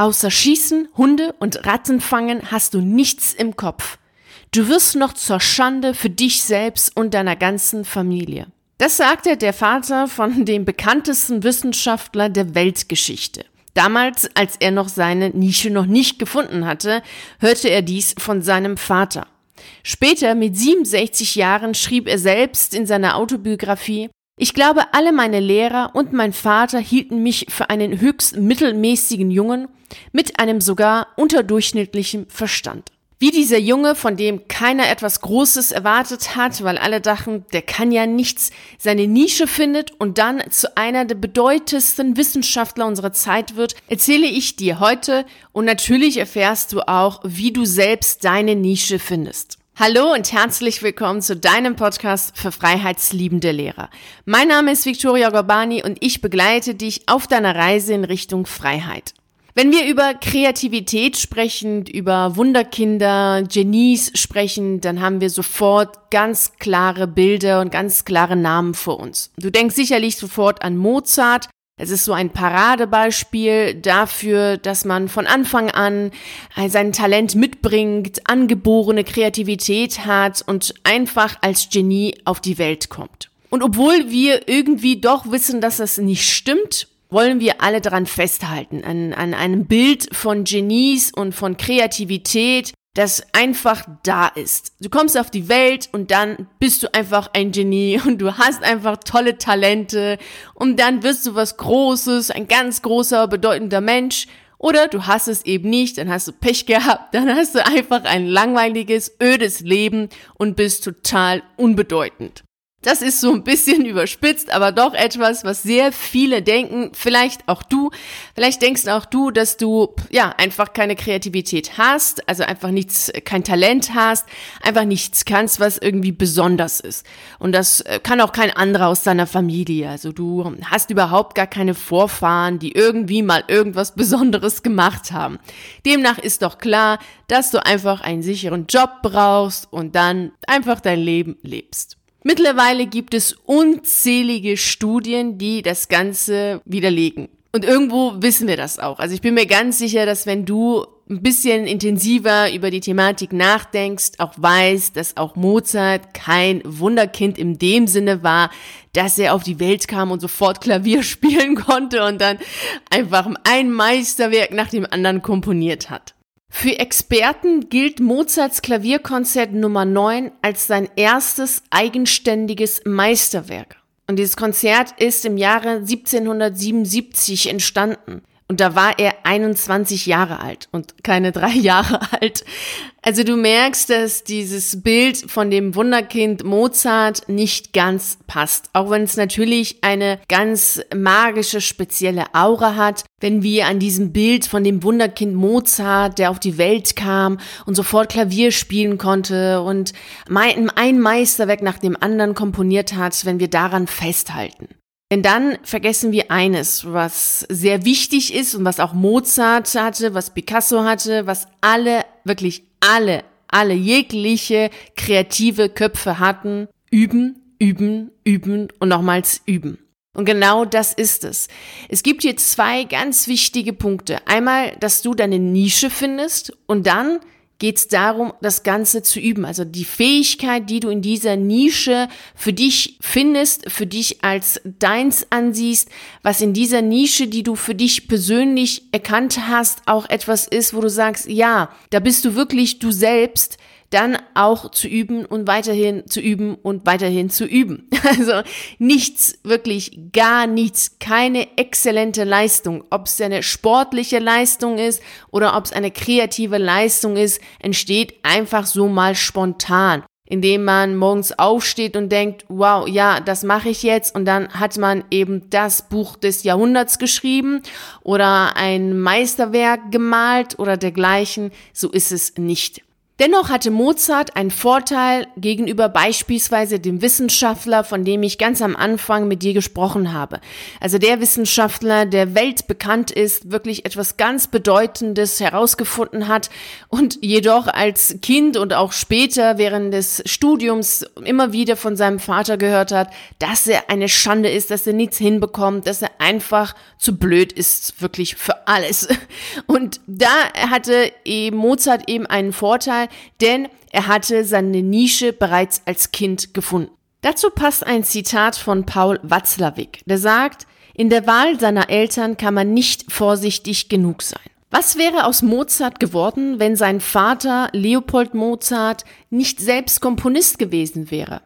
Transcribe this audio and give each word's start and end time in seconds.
Außer 0.00 0.30
Schießen, 0.30 0.88
Hunde 0.96 1.34
und 1.40 1.66
Ratten 1.66 2.00
fangen 2.00 2.50
hast 2.50 2.72
du 2.72 2.80
nichts 2.80 3.34
im 3.34 3.54
Kopf. 3.54 3.98
Du 4.50 4.66
wirst 4.66 4.96
noch 4.96 5.12
zur 5.12 5.40
Schande 5.40 5.92
für 5.92 6.08
dich 6.08 6.42
selbst 6.42 6.96
und 6.96 7.12
deiner 7.12 7.36
ganzen 7.36 7.84
Familie. 7.84 8.46
Das 8.78 8.96
sagte 8.96 9.36
der 9.36 9.52
Vater 9.52 10.08
von 10.08 10.46
dem 10.46 10.64
bekanntesten 10.64 11.42
Wissenschaftler 11.42 12.30
der 12.30 12.54
Weltgeschichte. 12.54 13.44
Damals, 13.74 14.26
als 14.34 14.56
er 14.58 14.70
noch 14.70 14.88
seine 14.88 15.28
Nische 15.28 15.68
noch 15.68 15.84
nicht 15.84 16.18
gefunden 16.18 16.64
hatte, 16.64 17.02
hörte 17.38 17.68
er 17.68 17.82
dies 17.82 18.14
von 18.16 18.40
seinem 18.40 18.78
Vater. 18.78 19.26
Später, 19.82 20.34
mit 20.34 20.56
67 20.56 21.34
Jahren, 21.34 21.74
schrieb 21.74 22.08
er 22.08 22.18
selbst 22.18 22.74
in 22.74 22.86
seiner 22.86 23.16
Autobiografie, 23.16 24.08
ich 24.36 24.54
glaube, 24.54 24.94
alle 24.94 25.12
meine 25.12 25.40
Lehrer 25.40 25.90
und 25.94 26.12
mein 26.12 26.32
Vater 26.32 26.78
hielten 26.78 27.22
mich 27.22 27.46
für 27.50 27.68
einen 27.68 28.00
höchst 28.00 28.36
mittelmäßigen 28.36 29.30
Jungen 29.30 29.68
mit 30.12 30.40
einem 30.40 30.60
sogar 30.60 31.08
unterdurchschnittlichen 31.16 32.26
Verstand. 32.28 32.90
Wie 33.22 33.30
dieser 33.30 33.58
Junge, 33.58 33.94
von 33.94 34.16
dem 34.16 34.48
keiner 34.48 34.88
etwas 34.88 35.20
Großes 35.20 35.72
erwartet 35.72 36.36
hat, 36.36 36.64
weil 36.64 36.78
alle 36.78 37.02
dachten, 37.02 37.44
der 37.52 37.60
kann 37.60 37.92
ja 37.92 38.06
nichts, 38.06 38.50
seine 38.78 39.06
Nische 39.06 39.46
findet 39.46 39.90
und 40.00 40.16
dann 40.16 40.42
zu 40.50 40.74
einer 40.74 41.04
der 41.04 41.16
bedeutendsten 41.16 42.16
Wissenschaftler 42.16 42.86
unserer 42.86 43.12
Zeit 43.12 43.56
wird, 43.56 43.74
erzähle 43.88 44.24
ich 44.24 44.56
dir 44.56 44.80
heute 44.80 45.26
und 45.52 45.66
natürlich 45.66 46.16
erfährst 46.16 46.72
du 46.72 46.80
auch, 46.80 47.20
wie 47.22 47.52
du 47.52 47.66
selbst 47.66 48.24
deine 48.24 48.56
Nische 48.56 48.98
findest. 48.98 49.59
Hallo 49.82 50.12
und 50.12 50.30
herzlich 50.30 50.82
willkommen 50.82 51.22
zu 51.22 51.36
deinem 51.36 51.74
Podcast 51.74 52.36
für 52.36 52.52
freiheitsliebende 52.52 53.50
Lehrer. 53.50 53.88
Mein 54.26 54.48
Name 54.48 54.72
ist 54.72 54.84
Victoria 54.84 55.30
Gorbani 55.30 55.82
und 55.82 55.96
ich 56.02 56.20
begleite 56.20 56.74
dich 56.74 57.08
auf 57.08 57.26
deiner 57.26 57.56
Reise 57.56 57.94
in 57.94 58.04
Richtung 58.04 58.44
Freiheit. 58.44 59.14
Wenn 59.54 59.72
wir 59.72 59.86
über 59.86 60.12
Kreativität 60.12 61.16
sprechen, 61.16 61.86
über 61.86 62.36
Wunderkinder, 62.36 63.42
Genies 63.50 64.12
sprechen, 64.16 64.82
dann 64.82 65.00
haben 65.00 65.22
wir 65.22 65.30
sofort 65.30 66.10
ganz 66.10 66.58
klare 66.58 67.06
Bilder 67.06 67.62
und 67.62 67.72
ganz 67.72 68.04
klare 68.04 68.36
Namen 68.36 68.74
vor 68.74 69.00
uns. 69.00 69.32
Du 69.38 69.48
denkst 69.48 69.76
sicherlich 69.76 70.18
sofort 70.18 70.60
an 70.60 70.76
Mozart. 70.76 71.48
Es 71.80 71.90
ist 71.90 72.04
so 72.04 72.12
ein 72.12 72.28
Paradebeispiel 72.28 73.74
dafür, 73.74 74.58
dass 74.58 74.84
man 74.84 75.08
von 75.08 75.26
Anfang 75.26 75.70
an 75.70 76.10
sein 76.68 76.92
Talent 76.92 77.34
mitbringt, 77.34 78.20
angeborene 78.28 79.02
Kreativität 79.02 80.04
hat 80.04 80.42
und 80.46 80.74
einfach 80.84 81.38
als 81.40 81.70
Genie 81.70 82.16
auf 82.24 82.40
die 82.40 82.58
Welt 82.58 82.90
kommt. 82.90 83.30
Und 83.48 83.62
obwohl 83.62 84.10
wir 84.10 84.46
irgendwie 84.48 85.00
doch 85.00 85.30
wissen, 85.32 85.62
dass 85.62 85.78
das 85.78 85.96
nicht 85.96 86.30
stimmt, 86.30 86.86
wollen 87.08 87.40
wir 87.40 87.62
alle 87.62 87.80
daran 87.80 88.06
festhalten, 88.06 88.84
an, 88.84 89.12
an 89.14 89.34
einem 89.34 89.66
Bild 89.66 90.14
von 90.14 90.44
Genies 90.44 91.12
und 91.12 91.34
von 91.34 91.56
Kreativität, 91.56 92.72
das 92.94 93.22
einfach 93.32 93.84
da 94.02 94.26
ist. 94.26 94.72
Du 94.80 94.90
kommst 94.90 95.16
auf 95.16 95.30
die 95.30 95.48
Welt 95.48 95.88
und 95.92 96.10
dann 96.10 96.48
bist 96.58 96.82
du 96.82 96.92
einfach 96.92 97.30
ein 97.34 97.52
Genie 97.52 98.00
und 98.06 98.18
du 98.18 98.36
hast 98.36 98.62
einfach 98.62 98.96
tolle 98.98 99.38
Talente 99.38 100.18
und 100.54 100.78
dann 100.78 101.02
wirst 101.02 101.26
du 101.26 101.34
was 101.34 101.56
Großes, 101.56 102.30
ein 102.30 102.48
ganz 102.48 102.82
großer, 102.82 103.28
bedeutender 103.28 103.80
Mensch. 103.80 104.26
Oder 104.58 104.88
du 104.88 105.06
hast 105.06 105.26
es 105.26 105.46
eben 105.46 105.70
nicht, 105.70 105.96
dann 105.96 106.10
hast 106.10 106.28
du 106.28 106.32
Pech 106.32 106.66
gehabt, 106.66 107.14
dann 107.14 107.34
hast 107.34 107.54
du 107.54 107.64
einfach 107.64 108.04
ein 108.04 108.26
langweiliges, 108.26 109.16
ödes 109.22 109.60
Leben 109.60 110.08
und 110.34 110.56
bist 110.56 110.84
total 110.84 111.42
unbedeutend. 111.56 112.44
Das 112.82 113.02
ist 113.02 113.20
so 113.20 113.34
ein 113.34 113.44
bisschen 113.44 113.84
überspitzt, 113.86 114.50
aber 114.54 114.72
doch 114.72 114.94
etwas, 114.94 115.44
was 115.44 115.62
sehr 115.62 115.92
viele 115.92 116.40
denken. 116.40 116.92
Vielleicht 116.94 117.46
auch 117.46 117.62
du. 117.62 117.90
Vielleicht 118.34 118.62
denkst 118.62 118.88
auch 118.88 119.04
du, 119.04 119.30
dass 119.30 119.58
du, 119.58 119.94
ja, 120.10 120.34
einfach 120.38 120.72
keine 120.72 120.96
Kreativität 120.96 121.76
hast, 121.76 122.26
also 122.26 122.42
einfach 122.42 122.70
nichts, 122.70 123.12
kein 123.26 123.44
Talent 123.44 123.94
hast, 123.94 124.26
einfach 124.62 124.84
nichts 124.84 125.26
kannst, 125.26 125.60
was 125.60 125.76
irgendwie 125.76 126.12
besonders 126.12 126.80
ist. 126.80 127.04
Und 127.38 127.52
das 127.52 127.82
äh, 127.82 128.00
kann 128.02 128.22
auch 128.22 128.32
kein 128.32 128.50
anderer 128.50 128.88
aus 128.88 129.02
deiner 129.02 129.26
Familie. 129.26 129.90
Also 129.90 130.12
du 130.12 130.56
hast 130.64 130.88
überhaupt 130.90 131.34
gar 131.34 131.46
keine 131.46 131.74
Vorfahren, 131.74 132.58
die 132.58 132.72
irgendwie 132.72 133.22
mal 133.22 133.44
irgendwas 133.46 133.94
Besonderes 133.94 134.62
gemacht 134.62 135.12
haben. 135.12 135.38
Demnach 135.84 136.18
ist 136.18 136.40
doch 136.40 136.56
klar, 136.56 136.98
dass 137.28 137.50
du 137.50 137.64
einfach 137.64 138.00
einen 138.00 138.22
sicheren 138.22 138.66
Job 138.68 139.02
brauchst 139.02 139.70
und 139.70 139.94
dann 139.94 140.32
einfach 140.46 140.80
dein 140.80 140.98
Leben 140.98 141.36
lebst. 141.42 141.99
Mittlerweile 142.22 142.86
gibt 142.86 143.14
es 143.14 143.32
unzählige 143.46 144.56
Studien, 144.56 145.38
die 145.38 145.62
das 145.62 145.88
Ganze 145.88 146.60
widerlegen. 146.64 147.28
Und 147.52 147.64
irgendwo 147.64 148.14
wissen 148.22 148.46
wir 148.46 148.56
das 148.56 148.78
auch. 148.78 149.00
Also 149.00 149.14
ich 149.14 149.22
bin 149.22 149.34
mir 149.34 149.46
ganz 149.46 149.78
sicher, 149.78 150.06
dass 150.06 150.26
wenn 150.26 150.44
du 150.44 150.86
ein 151.08 151.22
bisschen 151.22 151.66
intensiver 151.66 152.52
über 152.52 152.70
die 152.70 152.78
Thematik 152.78 153.32
nachdenkst, 153.32 154.12
auch 154.18 154.34
weißt, 154.36 154.96
dass 154.96 155.16
auch 155.16 155.34
Mozart 155.34 156.14
kein 156.14 156.62
Wunderkind 156.64 157.36
in 157.36 157.58
dem 157.58 157.88
Sinne 157.88 158.22
war, 158.22 158.50
dass 158.92 159.18
er 159.18 159.34
auf 159.34 159.42
die 159.42 159.58
Welt 159.58 159.88
kam 159.88 160.12
und 160.12 160.20
sofort 160.20 160.60
Klavier 160.60 161.02
spielen 161.04 161.56
konnte 161.56 162.04
und 162.04 162.20
dann 162.20 162.38
einfach 162.90 163.28
ein 163.42 163.72
Meisterwerk 163.72 164.52
nach 164.52 164.68
dem 164.68 164.86
anderen 164.88 165.22
komponiert 165.22 165.90
hat. 165.90 166.14
Für 166.50 166.78
Experten 166.78 167.70
gilt 167.70 168.00
Mozarts 168.00 168.60
Klavierkonzert 168.60 169.52
Nummer 169.52 169.84
9 169.84 170.32
als 170.42 170.66
sein 170.66 170.90
erstes 170.96 171.62
eigenständiges 171.70 172.82
Meisterwerk. 172.84 173.76
Und 174.08 174.18
dieses 174.18 174.36
Konzert 174.36 175.00
ist 175.00 175.24
im 175.24 175.38
Jahre 175.38 175.76
1777 175.76 177.48
entstanden. 177.48 178.22
Und 178.50 178.58
da 178.58 178.74
war 178.74 178.98
er 178.98 179.14
21 179.22 180.06
Jahre 180.06 180.40
alt 180.40 180.68
und 180.72 181.04
keine 181.04 181.30
drei 181.30 181.52
Jahre 181.54 182.00
alt. 182.20 182.44
Also 183.00 183.22
du 183.22 183.36
merkst, 183.36 183.88
dass 183.88 184.24
dieses 184.24 184.82
Bild 184.82 185.18
von 185.30 185.52
dem 185.52 185.76
Wunderkind 185.76 186.42
Mozart 186.42 187.28
nicht 187.28 187.72
ganz 187.72 188.18
passt. 188.26 188.68
Auch 188.72 188.90
wenn 188.90 189.04
es 189.04 189.16
natürlich 189.16 189.84
eine 189.84 190.18
ganz 190.28 190.80
magische, 190.92 191.60
spezielle 191.60 192.34
Aura 192.34 192.74
hat. 192.74 193.04
Wenn 193.20 193.44
wir 193.44 193.68
an 193.68 193.78
diesem 193.78 194.12
Bild 194.12 194.46
von 194.46 194.64
dem 194.64 194.82
Wunderkind 194.82 195.36
Mozart, 195.36 196.18
der 196.18 196.32
auf 196.32 196.40
die 196.40 196.58
Welt 196.58 196.96
kam 196.96 197.38
und 197.66 197.76
sofort 197.76 198.10
Klavier 198.10 198.50
spielen 198.50 198.98
konnte 198.98 199.62
und 199.62 199.92
ein 200.74 200.98
Meisterwerk 200.98 201.62
nach 201.62 201.78
dem 201.78 201.96
anderen 202.02 202.34
komponiert 202.34 202.96
hat, 202.96 203.24
wenn 203.24 203.38
wir 203.38 203.48
daran 203.48 203.86
festhalten. 203.86 204.79
Denn 205.12 205.22
dann 205.22 205.58
vergessen 205.64 206.12
wir 206.12 206.30
eines, 206.30 206.92
was 206.92 207.40
sehr 207.48 207.84
wichtig 207.84 208.32
ist 208.32 208.54
und 208.54 208.64
was 208.64 208.78
auch 208.78 208.92
Mozart 208.92 209.74
hatte, 209.74 210.14
was 210.14 210.32
Picasso 210.32 210.84
hatte, 210.84 211.26
was 211.26 211.48
alle, 211.60 212.04
wirklich 212.24 212.62
alle, 212.78 213.24
alle 213.48 213.74
jegliche 213.74 214.70
kreative 214.96 215.68
Köpfe 215.68 216.20
hatten. 216.20 216.68
Üben, 216.92 217.54
üben, 217.58 218.12
üben 218.24 218.68
und 218.78 218.88
nochmals 218.88 219.42
üben. 219.46 219.78
Und 220.16 220.24
genau 220.24 220.64
das 220.64 220.92
ist 220.92 221.24
es. 221.24 221.48
Es 221.88 222.02
gibt 222.02 222.22
hier 222.22 222.36
zwei 222.36 222.84
ganz 222.84 223.26
wichtige 223.26 223.72
Punkte. 223.72 224.26
Einmal, 224.26 224.76
dass 224.78 225.02
du 225.02 225.14
deine 225.14 225.38
Nische 225.38 225.90
findest 225.90 226.52
und 226.66 226.86
dann 226.86 227.20
geht 227.60 227.76
es 227.76 227.88
darum, 227.88 228.32
das 228.40 228.64
Ganze 228.64 229.02
zu 229.02 229.20
üben. 229.20 229.44
Also 229.44 229.64
die 229.64 229.84
Fähigkeit, 229.84 230.68
die 230.68 230.80
du 230.80 230.88
in 230.88 231.02
dieser 231.02 231.36
Nische 231.36 232.08
für 232.34 232.54
dich 232.54 232.96
findest, 233.00 233.70
für 233.70 233.86
dich 233.86 234.24
als 234.24 234.60
deins 234.64 235.26
ansiehst, 235.30 235.88
was 236.22 236.40
in 236.40 236.54
dieser 236.54 236.82
Nische, 236.82 237.28
die 237.28 237.42
du 237.42 237.54
für 237.54 237.74
dich 237.74 238.08
persönlich 238.08 238.84
erkannt 238.92 239.46
hast, 239.46 239.82
auch 239.86 240.08
etwas 240.08 240.48
ist, 240.48 240.74
wo 240.74 240.80
du 240.80 240.88
sagst, 240.88 241.28
ja, 241.28 241.70
da 241.90 242.00
bist 242.00 242.24
du 242.24 242.34
wirklich 242.34 242.78
du 242.78 242.90
selbst, 242.90 243.58
dann 243.90 244.16
auch 244.34 244.70
zu 244.70 244.88
üben 244.88 245.24
und 245.24 245.48
weiterhin 245.48 246.06
zu 246.06 246.20
üben 246.20 246.54
und 246.54 246.86
weiterhin 246.86 247.30
zu 247.30 247.44
üben. 247.44 247.88
Also 248.10 248.42
nichts, 248.78 249.38
wirklich 249.44 249.98
gar 250.12 250.46
nichts, 250.46 250.98
keine 250.98 251.56
exzellente 251.58 252.24
Leistung. 252.24 252.82
Ob 252.90 253.06
es 253.06 253.20
eine 253.20 253.42
sportliche 253.42 254.18
Leistung 254.18 254.78
ist 254.78 255.00
oder 255.30 255.56
ob 255.56 255.66
es 255.66 255.72
eine 255.72 255.90
kreative 255.90 256.58
Leistung 256.58 257.16
ist, 257.16 257.40
entsteht 257.60 258.14
einfach 258.22 258.66
so 258.66 258.88
mal 258.88 259.14
spontan 259.14 260.02
indem 260.30 260.62
man 260.64 260.96
morgens 260.96 261.36
aufsteht 261.36 261.96
und 261.96 262.10
denkt, 262.10 262.44
wow, 262.48 262.86
ja, 262.88 263.18
das 263.18 263.42
mache 263.42 263.68
ich 263.68 263.82
jetzt 263.82 264.14
und 264.14 264.24
dann 264.26 264.48
hat 264.48 264.78
man 264.78 265.02
eben 265.10 265.50
das 265.50 265.88
Buch 265.88 266.14
des 266.16 266.44
Jahrhunderts 266.44 267.00
geschrieben 267.00 267.62
oder 268.04 268.56
ein 268.56 268.98
Meisterwerk 268.98 269.90
gemalt 269.90 270.56
oder 270.60 270.76
dergleichen. 270.76 271.50
So 271.72 271.90
ist 271.90 272.12
es 272.12 272.38
nicht. 272.38 272.84
Dennoch 273.20 273.50
hatte 273.50 273.70
Mozart 273.70 274.34
einen 274.34 274.50
Vorteil 274.50 275.26
gegenüber 275.36 275.90
beispielsweise 275.90 276.80
dem 276.80 277.02
Wissenschaftler, 277.02 277.84
von 277.84 278.02
dem 278.02 278.22
ich 278.22 278.38
ganz 278.38 278.62
am 278.62 278.74
Anfang 278.74 279.28
mit 279.28 279.42
dir 279.42 279.52
gesprochen 279.52 280.14
habe. 280.14 280.40
Also 280.80 280.96
der 280.96 281.20
Wissenschaftler, 281.20 282.06
der 282.06 282.34
weltbekannt 282.34 283.10
ist, 283.10 283.52
wirklich 283.52 283.84
etwas 283.84 284.16
ganz 284.16 284.46
Bedeutendes 284.46 285.38
herausgefunden 285.38 286.28
hat 286.28 286.48
und 286.88 287.18
jedoch 287.20 287.66
als 287.66 288.16
Kind 288.22 288.56
und 288.56 288.72
auch 288.72 288.92
später 288.92 289.58
während 289.58 289.92
des 289.92 290.22
Studiums 290.24 291.04
immer 291.22 291.52
wieder 291.52 291.76
von 291.76 291.96
seinem 291.96 292.20
Vater 292.20 292.56
gehört 292.56 292.90
hat, 292.90 293.12
dass 293.38 293.66
er 293.66 293.90
eine 293.90 294.08
Schande 294.08 294.48
ist, 294.48 294.70
dass 294.70 294.86
er 294.86 294.94
nichts 294.94 295.18
hinbekommt, 295.18 295.86
dass 295.86 296.00
er 296.00 296.10
einfach 296.20 296.74
zu 296.96 297.18
blöd 297.18 297.52
ist, 297.52 298.00
wirklich 298.00 298.36
für 298.36 298.66
alles. 298.66 299.08
Und 299.66 300.00
da 300.06 300.30
hatte 300.70 301.12
Mozart 301.52 302.08
eben 302.08 302.24
einen 302.24 302.54
Vorteil, 302.54 303.08
denn 303.40 303.68
er 303.92 304.06
hatte 304.06 304.44
seine 304.44 304.82
Nische 304.82 305.32
bereits 305.32 305.82
als 305.86 306.10
Kind 306.12 306.54
gefunden. 306.54 306.90
Dazu 307.22 307.50
passt 307.50 307.86
ein 307.86 308.04
Zitat 308.04 308.56
von 308.56 308.86
Paul 308.86 309.20
Watzlawick, 309.22 310.02
der 310.06 310.18
sagt, 310.18 310.66
in 310.94 311.10
der 311.10 311.26
Wahl 311.26 311.58
seiner 311.58 311.90
Eltern 311.90 312.36
kann 312.36 312.54
man 312.54 312.72
nicht 312.72 313.12
vorsichtig 313.12 313.88
genug 313.88 314.22
sein. 314.22 314.40
Was 314.70 314.96
wäre 314.96 315.24
aus 315.26 315.42
Mozart 315.42 315.98
geworden, 315.98 316.60
wenn 316.60 316.76
sein 316.76 317.00
Vater 317.00 317.68
Leopold 317.72 318.34
Mozart 318.34 319.04
nicht 319.28 319.60
selbst 319.60 320.00
Komponist 320.00 320.58
gewesen 320.58 321.10
wäre? 321.10 321.42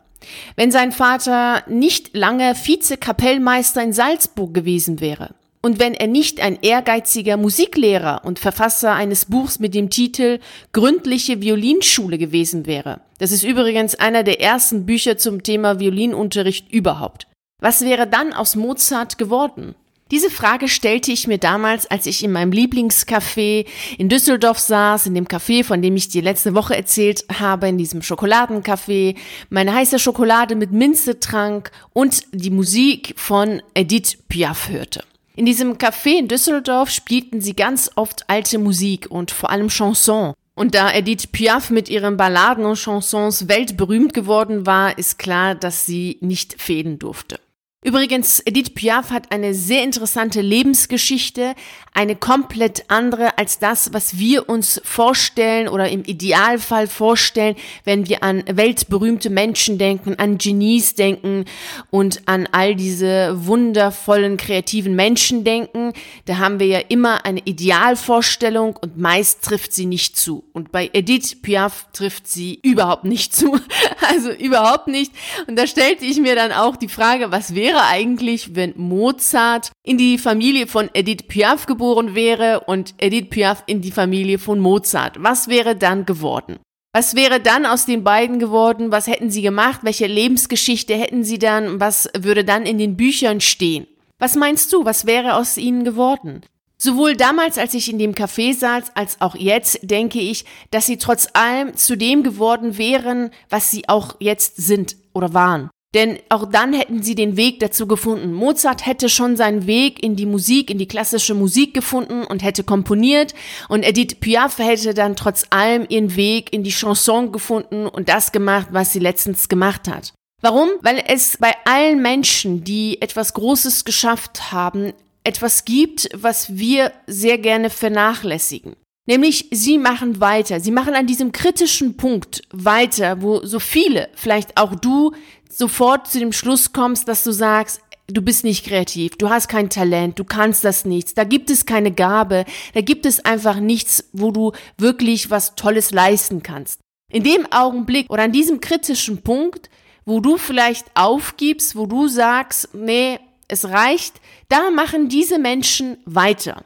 Wenn 0.57 0.71
sein 0.71 0.93
Vater 0.93 1.63
nicht 1.67 2.15
lange 2.15 2.55
Vizekapellmeister 2.55 3.83
in 3.83 3.93
Salzburg 3.93 4.55
gewesen 4.55 5.01
wäre? 5.01 5.35
Und 5.65 5.79
wenn 5.79 5.95
er 5.95 6.09
nicht 6.09 6.43
ein 6.43 6.59
ehrgeiziger 6.61 7.39
Musiklehrer 7.39 8.21
und 8.27 8.39
Verfasser 8.39 8.93
eines 8.93 9.25
Buchs 9.25 9.61
mit 9.61 9.75
dem 9.75 9.89
Titel 9.89 10.39
Gründliche 10.73 11.41
Violinschule 11.41 12.19
gewesen 12.19 12.67
wäre. 12.67 13.01
Das 13.17 13.33
ist 13.33 13.45
übrigens 13.45 13.95
einer 13.95 14.25
der 14.25 14.43
ersten 14.43 14.85
Bücher 14.85 15.17
zum 15.17 15.43
Thema 15.43 15.81
Violinunterricht 15.81 16.71
überhaupt. 16.71 17.29
Was 17.63 17.81
wäre 17.81 18.07
dann 18.07 18.35
aus 18.35 18.57
Mozart 18.57 19.17
geworden? 19.17 19.75
Diese 20.11 20.29
Frage 20.29 20.69
stellte 20.69 21.13
ich 21.13 21.27
mir 21.27 21.39
damals, 21.39 21.91
als 21.91 22.05
ich 22.05 22.23
in 22.23 22.33
meinem 22.33 22.53
Lieblingscafé 22.53 23.65
in 23.97 24.11
Düsseldorf 24.11 24.59
saß, 24.59 25.07
in 25.07 25.15
dem 25.15 25.25
Café, 25.25 25.65
von 25.65 25.81
dem 25.81 25.97
ich 25.97 26.09
dir 26.09 26.21
letzte 26.21 26.55
Woche 26.55 26.77
erzählt 26.77 27.25
habe, 27.41 27.69
in 27.69 27.79
diesem 27.79 28.03
Schokoladencafé, 28.03 29.17
meine 29.49 29.73
heiße 29.73 29.99
Schokolade 29.99 30.57
mit 30.57 30.73
Minze 30.73 31.21
trank 31.21 31.71
und 31.95 32.21
die 32.33 32.51
Musik 32.51 33.15
von 33.17 33.63
Edith 33.73 34.19
Piaf 34.29 34.69
hörte. 34.69 35.01
In 35.37 35.47
diesem 35.47 35.79
Café 35.79 36.19
in 36.19 36.29
Düsseldorf 36.29 36.91
spielten 36.91 37.41
sie 37.41 37.57
ganz 37.57 37.91
oft 37.97 38.31
alte 38.31 38.59
Musik 38.59 39.11
und 39.11 39.33
vor 39.33 39.51
allem 39.51 39.69
Chanson. 39.69 40.35
Und 40.55 40.77
da 40.77 40.93
Edith 40.93 41.27
Piaf 41.33 41.71
mit 41.71 41.89
ihren 41.89 42.17
Balladen 42.17 42.65
und 42.65 42.79
Chansons 42.79 43.49
weltberühmt 43.49 44.15
geworden 44.15 44.65
war, 44.67 44.97
ist 44.97 45.19
klar, 45.19 45.57
dass 45.57 45.87
sie 45.87 46.19
nicht 46.21 46.63
fehlen 46.63 47.01
durfte. 47.01 47.41
Übrigens, 47.85 48.41
Edith 48.47 48.71
Piaf 48.75 49.11
hat 49.11 49.31
eine 49.31 49.53
sehr 49.53 49.83
interessante 49.83 50.41
Lebensgeschichte, 50.41 51.55
eine 51.93 52.17
komplett 52.17 52.87
andere 52.89 53.37
als 53.37 53.59
das, 53.59 53.93
was 53.93 54.19
wir 54.19 54.49
uns 54.49 54.81
vorstellen 54.85 55.69
oder 55.69 55.91
im 55.91 56.03
Idealfall 56.03 56.89
vorstellen, 56.89 57.57
wenn 57.85 58.09
wir 58.09 58.23
an 58.23 58.43
weltberühmte 58.47 59.29
Menschen 59.29 59.77
denken, 59.77 60.19
an 60.19 60.39
Genies 60.39 60.95
denken 60.95 61.45
und 61.91 62.23
an 62.25 62.49
all 62.53 62.75
diese 62.75 63.47
wundervollen, 63.47 64.39
kreativen 64.39 64.97
Menschen 64.97 65.45
denken. 65.45 65.93
Da 66.25 66.39
haben 66.39 66.61
wir 66.61 66.67
ja 66.67 66.81
immer 66.89 67.27
eine 67.27 67.41
Idealvorstellung 67.45 68.77
und 68.81 68.97
meist 68.97 69.45
trifft 69.45 69.75
sie 69.75 69.85
nicht 69.85 70.17
zu. 70.17 70.43
Und 70.55 70.73
bei 70.73 70.89
Edith 70.95 71.43
Piaf 71.43 71.87
trifft 71.93 72.29
sie 72.29 72.59
überhaupt 72.63 73.05
nicht 73.05 73.37
zu. 73.37 73.61
Also 74.07 74.31
überhaupt 74.31 74.87
nicht. 74.87 75.13
Und 75.47 75.57
da 75.57 75.67
stellte 75.67 76.05
ich 76.05 76.21
mir 76.21 76.35
dann 76.35 76.53
auch 76.53 76.77
die 76.77 76.89
Frage, 76.89 77.33
was 77.33 77.55
wäre 77.55 77.74
wäre 77.75 77.87
eigentlich, 77.87 78.55
wenn 78.55 78.73
Mozart 78.77 79.73
in 79.83 79.99
die 79.99 80.17
Familie 80.17 80.69
von 80.69 80.91
Edith 80.95 81.27
Piaf 81.27 81.67
geboren 81.67 82.15
wäre 82.15 82.61
und 82.61 82.95
Edith 82.99 83.31
Piaf 83.31 83.65
in 83.67 83.83
die 83.83 83.91
Familie 83.91 84.39
von 84.39 84.61
Mozart? 84.61 85.17
Was 85.21 85.49
wäre 85.49 85.75
dann 85.75 86.07
geworden? 86.07 86.61
Was 86.93 87.17
wäre 87.17 87.41
dann 87.41 87.67
aus 87.67 87.85
den 87.85 88.05
beiden 88.05 88.39
geworden? 88.39 88.93
Was 88.93 89.09
hätten 89.09 89.29
sie 89.29 89.43
gemacht? 89.43 89.81
Welche 89.83 90.07
Lebensgeschichte 90.07 90.95
hätten 90.95 91.25
sie 91.25 91.41
dann? 91.41 91.81
Was 91.81 92.09
würde 92.17 92.45
dann 92.45 92.65
in 92.65 92.79
den 92.79 92.97
Büchern 92.97 93.41
stehen? 93.41 93.89
Was 94.21 94.37
meinst 94.37 94.73
du, 94.73 94.85
was 94.85 95.05
wäre 95.05 95.35
aus 95.35 95.57
ihnen 95.57 95.83
geworden? 95.83 96.43
Sowohl 96.79 97.17
damals, 97.17 97.59
als 97.59 97.75
ich 97.75 97.91
in 97.91 97.99
dem 97.99 98.13
Café 98.13 98.55
saß, 98.55 98.93
als 98.95 99.21
auch 99.21 99.35
jetzt 99.35 99.81
denke 99.83 100.21
ich, 100.21 100.45
dass 100.71 100.87
sie 100.87 100.99
trotz 100.99 101.29
allem 101.33 101.75
zu 101.75 101.97
dem 101.97 102.23
geworden 102.23 102.79
wären, 102.79 103.31
was 103.51 103.73
sie 103.73 103.89
auch 103.89 104.15
jetzt 104.21 104.59
sind 104.59 104.95
oder 105.13 105.35
waren. 105.35 105.71
Denn 105.95 106.19
auch 106.29 106.51
dann 106.51 106.73
hätten 106.73 107.03
sie 107.03 107.15
den 107.15 107.37
Weg 107.37 107.61
dazu 107.61 107.87
gefunden. 107.87 108.33
Mozart 108.33 108.85
hätte 108.85 109.09
schon 109.09 109.37
seinen 109.37 109.69
Weg 109.69 110.03
in 110.03 110.17
die 110.17 110.27
Musik, 110.27 110.69
in 110.69 110.79
die 110.79 110.89
klassische 110.89 111.35
Musik 111.35 111.73
gefunden 111.73 112.25
und 112.25 112.43
hätte 112.43 112.65
komponiert. 112.65 113.33
Und 113.69 113.85
Edith 113.85 114.17
Piaf 114.19 114.59
hätte 114.59 114.93
dann 114.93 115.15
trotz 115.15 115.47
allem 115.51 115.87
ihren 115.89 116.17
Weg 116.17 116.53
in 116.53 116.65
die 116.65 116.73
Chanson 116.73 117.31
gefunden 117.31 117.87
und 117.87 118.09
das 118.09 118.33
gemacht, 118.33 118.69
was 118.73 118.93
sie 118.93 118.99
letztens 118.99 119.49
gemacht 119.49 119.87
hat. 119.87 120.13
Warum? 120.43 120.69
Weil 120.83 121.03
es 121.07 121.39
bei 121.39 121.55
allen 121.65 122.03
Menschen, 122.03 122.65
die 122.65 123.01
etwas 123.01 123.33
Großes 123.33 123.85
geschafft 123.85 124.53
haben, 124.53 124.93
etwas 125.23 125.65
gibt, 125.65 126.09
was 126.13 126.57
wir 126.57 126.93
sehr 127.07 127.39
gerne 127.39 127.71
vernachlässigen. 127.71 128.75
Nämlich, 129.07 129.49
sie 129.51 129.79
machen 129.79 130.21
weiter. 130.21 130.61
Sie 130.61 130.71
machen 130.71 130.95
an 130.95 131.07
diesem 131.07 131.31
kritischen 131.33 131.97
Punkt 131.97 132.43
weiter, 132.53 133.21
wo 133.21 133.45
so 133.45 133.59
viele, 133.59 134.09
vielleicht 134.15 134.57
auch 134.57 134.75
du, 134.75 135.13
sofort 135.57 136.09
zu 136.09 136.19
dem 136.19 136.33
Schluss 136.33 136.73
kommst, 136.73 137.09
dass 137.09 137.25
du 137.25 137.33
sagst, 137.33 137.81
du 138.07 138.23
bist 138.23 138.45
nicht 138.45 138.67
kreativ, 138.67 139.17
du 139.17 139.31
hast 139.31 139.49
kein 139.49 139.71
Talent, 139.71 140.19
du 140.19 140.25
kannst 140.25 140.65
das 140.65 140.85
nichts, 140.85 141.15
da 141.15 141.25
gibt 141.25 141.51
es 141.51 141.65
keine 141.65 141.93
Gabe, 141.93 142.45
da 142.75 142.81
gibt 142.81 143.07
es 143.07 143.25
einfach 143.25 143.61
nichts, 143.61 144.09
wo 144.13 144.31
du 144.31 144.53
wirklich 144.77 145.31
was 145.31 145.55
Tolles 145.55 145.91
leisten 145.91 146.43
kannst. 146.43 146.81
In 147.11 147.23
dem 147.23 147.51
Augenblick 147.51 148.11
oder 148.11 148.25
an 148.25 148.33
diesem 148.33 148.61
kritischen 148.61 149.23
Punkt, 149.23 149.71
wo 150.05 150.21
du 150.21 150.37
vielleicht 150.37 150.87
aufgibst, 150.95 151.77
wo 151.77 151.87
du 151.87 152.09
sagst, 152.09 152.75
nee, 152.75 153.19
es 153.49 153.69
reicht, 153.69 154.21
da 154.49 154.71
machen 154.71 155.09
diese 155.09 155.39
Menschen 155.39 155.99
weiter. 156.05 156.65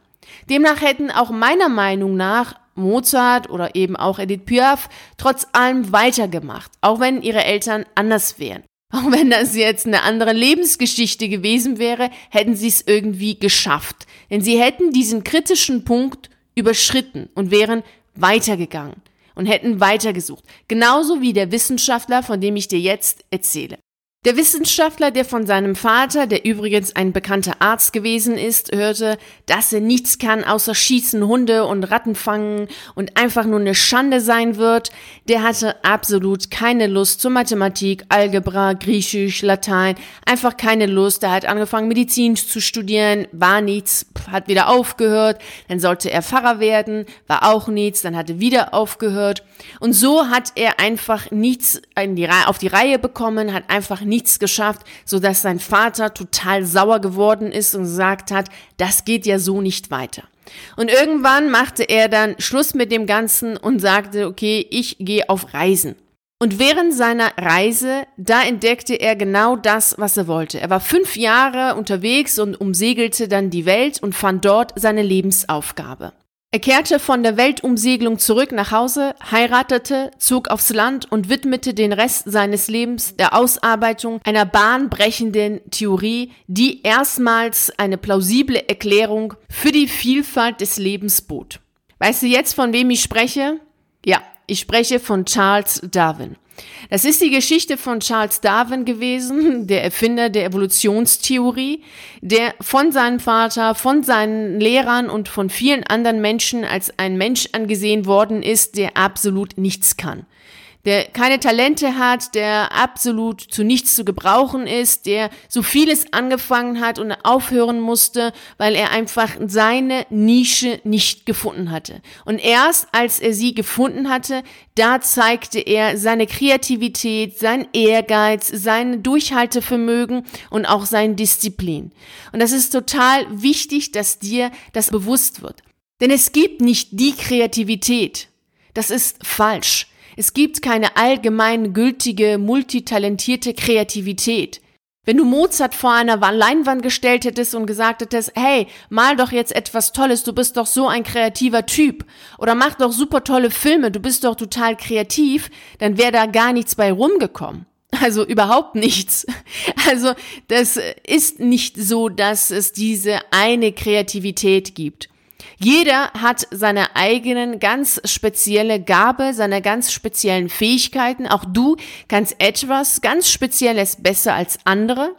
Demnach 0.48 0.80
hätten 0.80 1.10
auch 1.10 1.30
meiner 1.30 1.68
Meinung 1.68 2.16
nach 2.16 2.54
Mozart 2.74 3.50
oder 3.50 3.74
eben 3.74 3.96
auch 3.96 4.18
Edith 4.18 4.44
Piaf 4.46 4.88
trotz 5.16 5.46
allem 5.52 5.92
weitergemacht, 5.92 6.70
auch 6.80 7.00
wenn 7.00 7.22
ihre 7.22 7.44
Eltern 7.44 7.84
anders 7.94 8.38
wären. 8.38 8.62
Auch 8.90 9.12
wenn 9.12 9.28
das 9.28 9.54
jetzt 9.54 9.86
eine 9.86 10.02
andere 10.02 10.32
Lebensgeschichte 10.32 11.28
gewesen 11.28 11.78
wäre, 11.78 12.10
hätten 12.30 12.56
sie 12.56 12.68
es 12.68 12.82
irgendwie 12.86 13.38
geschafft. 13.38 14.06
Denn 14.30 14.40
sie 14.40 14.58
hätten 14.58 14.92
diesen 14.92 15.24
kritischen 15.24 15.84
Punkt 15.84 16.30
überschritten 16.54 17.28
und 17.34 17.50
wären 17.50 17.82
weitergegangen 18.14 19.02
und 19.34 19.46
hätten 19.46 19.80
weitergesucht. 19.80 20.44
Genauso 20.68 21.20
wie 21.20 21.32
der 21.32 21.52
Wissenschaftler, 21.52 22.22
von 22.22 22.40
dem 22.40 22.56
ich 22.56 22.68
dir 22.68 22.80
jetzt 22.80 23.24
erzähle. 23.30 23.78
Der 24.24 24.36
Wissenschaftler, 24.36 25.12
der 25.12 25.24
von 25.24 25.46
seinem 25.46 25.76
Vater, 25.76 26.26
der 26.26 26.44
übrigens 26.44 26.96
ein 26.96 27.12
bekannter 27.12 27.62
Arzt 27.62 27.92
gewesen 27.92 28.36
ist, 28.36 28.74
hörte, 28.74 29.16
dass 29.46 29.72
er 29.72 29.80
nichts 29.80 30.18
kann 30.18 30.42
außer 30.42 30.74
schießen, 30.74 31.24
Hunde 31.24 31.64
und 31.64 31.84
Ratten 31.84 32.16
fangen 32.16 32.66
und 32.96 33.16
einfach 33.16 33.44
nur 33.44 33.60
eine 33.60 33.76
Schande 33.76 34.20
sein 34.20 34.56
wird, 34.56 34.90
der 35.28 35.44
hatte 35.44 35.84
absolut 35.84 36.50
keine 36.50 36.88
Lust 36.88 37.20
zur 37.20 37.30
Mathematik, 37.30 38.06
Algebra, 38.08 38.72
Griechisch, 38.72 39.42
Latein, 39.42 39.94
einfach 40.26 40.56
keine 40.56 40.86
Lust. 40.86 41.22
Er 41.22 41.30
hat 41.30 41.46
angefangen 41.46 41.86
Medizin 41.86 42.34
zu 42.34 42.60
studieren, 42.60 43.28
war 43.30 43.60
nichts, 43.60 44.04
hat 44.28 44.48
wieder 44.48 44.68
aufgehört, 44.68 45.40
dann 45.68 45.78
sollte 45.78 46.10
er 46.10 46.22
Pfarrer 46.22 46.58
werden, 46.58 47.06
war 47.28 47.48
auch 47.48 47.68
nichts, 47.68 48.02
dann 48.02 48.16
hat 48.16 48.30
er 48.30 48.40
wieder 48.40 48.74
aufgehört 48.74 49.44
und 49.78 49.92
so 49.92 50.26
hat 50.26 50.50
er 50.56 50.80
einfach 50.80 51.30
nichts 51.30 51.80
auf 52.46 52.58
die 52.58 52.66
Reihe 52.66 52.98
bekommen, 52.98 53.54
hat 53.54 53.70
einfach 53.70 54.07
nichts 54.08 54.38
geschafft, 54.38 54.82
so 55.04 55.20
sein 55.20 55.60
Vater 55.60 56.14
total 56.14 56.64
sauer 56.64 57.00
geworden 57.00 57.52
ist 57.52 57.74
und 57.74 57.82
gesagt 57.82 58.30
hat, 58.30 58.48
das 58.76 59.04
geht 59.04 59.26
ja 59.26 59.38
so 59.38 59.60
nicht 59.60 59.90
weiter. 59.90 60.24
Und 60.76 60.90
irgendwann 60.90 61.50
machte 61.50 61.84
er 61.84 62.08
dann 62.08 62.34
Schluss 62.38 62.74
mit 62.74 62.90
dem 62.90 63.06
Ganzen 63.06 63.56
und 63.56 63.80
sagte, 63.80 64.26
okay, 64.26 64.66
ich 64.70 64.96
gehe 64.98 65.28
auf 65.28 65.52
Reisen. 65.54 65.96
Und 66.40 66.60
während 66.60 66.94
seiner 66.94 67.32
Reise, 67.36 68.04
da 68.16 68.42
entdeckte 68.42 68.94
er 68.94 69.16
genau 69.16 69.56
das, 69.56 69.96
was 69.98 70.16
er 70.16 70.28
wollte. 70.28 70.60
Er 70.60 70.70
war 70.70 70.78
fünf 70.80 71.16
Jahre 71.16 71.74
unterwegs 71.74 72.38
und 72.38 72.60
umsegelte 72.60 73.26
dann 73.26 73.50
die 73.50 73.66
Welt 73.66 74.00
und 74.00 74.14
fand 74.14 74.44
dort 74.44 74.72
seine 74.76 75.02
Lebensaufgabe. 75.02 76.12
Er 76.50 76.60
kehrte 76.60 76.98
von 76.98 77.22
der 77.22 77.36
Weltumsegelung 77.36 78.18
zurück 78.18 78.52
nach 78.52 78.70
Hause, 78.70 79.14
heiratete, 79.30 80.10
zog 80.16 80.48
aufs 80.48 80.70
Land 80.70 81.12
und 81.12 81.28
widmete 81.28 81.74
den 81.74 81.92
Rest 81.92 82.22
seines 82.24 82.68
Lebens 82.68 83.16
der 83.16 83.36
Ausarbeitung 83.36 84.22
einer 84.24 84.46
bahnbrechenden 84.46 85.60
Theorie, 85.70 86.32
die 86.46 86.82
erstmals 86.82 87.70
eine 87.78 87.98
plausible 87.98 88.66
Erklärung 88.66 89.34
für 89.50 89.72
die 89.72 89.88
Vielfalt 89.88 90.62
des 90.62 90.78
Lebens 90.78 91.20
bot. 91.20 91.60
Weißt 91.98 92.22
du 92.22 92.26
jetzt, 92.26 92.54
von 92.54 92.72
wem 92.72 92.88
ich 92.88 93.02
spreche? 93.02 93.60
Ja, 94.06 94.22
ich 94.46 94.60
spreche 94.60 95.00
von 95.00 95.26
Charles 95.26 95.82
Darwin. 95.90 96.36
Das 96.90 97.04
ist 97.04 97.20
die 97.20 97.30
Geschichte 97.30 97.76
von 97.76 98.00
Charles 98.00 98.40
Darwin 98.40 98.84
gewesen, 98.84 99.66
der 99.68 99.84
Erfinder 99.84 100.30
der 100.30 100.46
Evolutionstheorie, 100.46 101.82
der 102.20 102.54
von 102.60 102.92
seinem 102.92 103.20
Vater, 103.20 103.74
von 103.74 104.02
seinen 104.02 104.60
Lehrern 104.60 105.10
und 105.10 105.28
von 105.28 105.50
vielen 105.50 105.84
anderen 105.84 106.20
Menschen 106.20 106.64
als 106.64 106.92
ein 106.98 107.16
Mensch 107.16 107.48
angesehen 107.52 108.06
worden 108.06 108.42
ist, 108.42 108.76
der 108.76 108.96
absolut 108.96 109.58
nichts 109.58 109.96
kann 109.96 110.26
der 110.88 111.04
keine 111.04 111.38
Talente 111.38 111.98
hat, 111.98 112.34
der 112.34 112.72
absolut 112.72 113.42
zu 113.42 113.62
nichts 113.62 113.94
zu 113.94 114.06
gebrauchen 114.06 114.66
ist, 114.66 115.04
der 115.04 115.28
so 115.46 115.62
vieles 115.62 116.14
angefangen 116.14 116.80
hat 116.80 116.98
und 116.98 117.12
aufhören 117.24 117.78
musste, 117.78 118.32
weil 118.56 118.74
er 118.74 118.90
einfach 118.90 119.36
seine 119.46 120.06
Nische 120.08 120.80
nicht 120.84 121.26
gefunden 121.26 121.70
hatte. 121.70 122.00
Und 122.24 122.38
erst 122.38 122.88
als 122.92 123.20
er 123.20 123.34
sie 123.34 123.54
gefunden 123.54 124.08
hatte, 124.08 124.42
da 124.76 125.02
zeigte 125.02 125.58
er 125.58 125.98
seine 125.98 126.26
Kreativität, 126.26 127.38
sein 127.38 127.68
Ehrgeiz, 127.74 128.48
sein 128.48 129.02
Durchhaltevermögen 129.02 130.24
und 130.48 130.64
auch 130.64 130.86
seine 130.86 131.16
Disziplin. 131.16 131.92
Und 132.32 132.40
das 132.40 132.52
ist 132.52 132.70
total 132.70 133.26
wichtig, 133.30 133.92
dass 133.92 134.18
dir 134.18 134.50
das 134.72 134.90
bewusst 134.90 135.42
wird. 135.42 135.62
Denn 136.00 136.10
es 136.10 136.32
gibt 136.32 136.62
nicht 136.62 136.88
die 136.92 137.12
Kreativität. 137.12 138.28
Das 138.72 138.88
ist 138.88 139.18
falsch. 139.26 139.87
Es 140.18 140.32
gibt 140.32 140.62
keine 140.62 140.96
allgemein 140.96 141.74
gültige, 141.74 142.38
multitalentierte 142.38 143.54
Kreativität. 143.54 144.60
Wenn 145.04 145.16
du 145.16 145.24
Mozart 145.24 145.76
vor 145.76 145.92
einer 145.92 146.16
Leinwand 146.16 146.82
gestellt 146.82 147.24
hättest 147.24 147.54
und 147.54 147.66
gesagt 147.66 148.02
hättest, 148.02 148.32
hey, 148.34 148.66
mal 148.90 149.14
doch 149.14 149.30
jetzt 149.30 149.54
etwas 149.54 149.92
Tolles, 149.92 150.24
du 150.24 150.32
bist 150.32 150.56
doch 150.56 150.66
so 150.66 150.88
ein 150.88 151.04
kreativer 151.04 151.66
Typ 151.66 152.04
oder 152.36 152.56
mach 152.56 152.74
doch 152.74 152.90
super 152.90 153.22
tolle 153.22 153.52
Filme, 153.52 153.92
du 153.92 154.00
bist 154.00 154.24
doch 154.24 154.34
total 154.34 154.76
kreativ, 154.76 155.50
dann 155.78 155.98
wäre 155.98 156.10
da 156.10 156.26
gar 156.26 156.52
nichts 156.52 156.74
bei 156.74 156.90
rumgekommen. 156.90 157.66
Also 158.02 158.26
überhaupt 158.26 158.74
nichts. 158.74 159.24
Also 159.88 160.14
das 160.48 160.80
ist 161.06 161.38
nicht 161.38 161.76
so, 161.76 162.08
dass 162.08 162.50
es 162.50 162.72
diese 162.72 163.20
eine 163.30 163.70
Kreativität 163.70 164.74
gibt. 164.74 165.08
Jeder 165.60 166.12
hat 166.12 166.46
seine 166.52 166.94
eigenen 166.94 167.58
ganz 167.58 168.00
spezielle 168.04 168.80
Gabe, 168.80 169.34
seine 169.34 169.60
ganz 169.60 169.92
speziellen 169.92 170.48
Fähigkeiten. 170.48 171.26
Auch 171.26 171.44
du 171.44 171.76
kannst 172.06 172.36
etwas 172.38 173.00
ganz 173.00 173.28
Spezielles 173.28 173.96
besser 174.00 174.34
als 174.34 174.58
andere. 174.64 175.16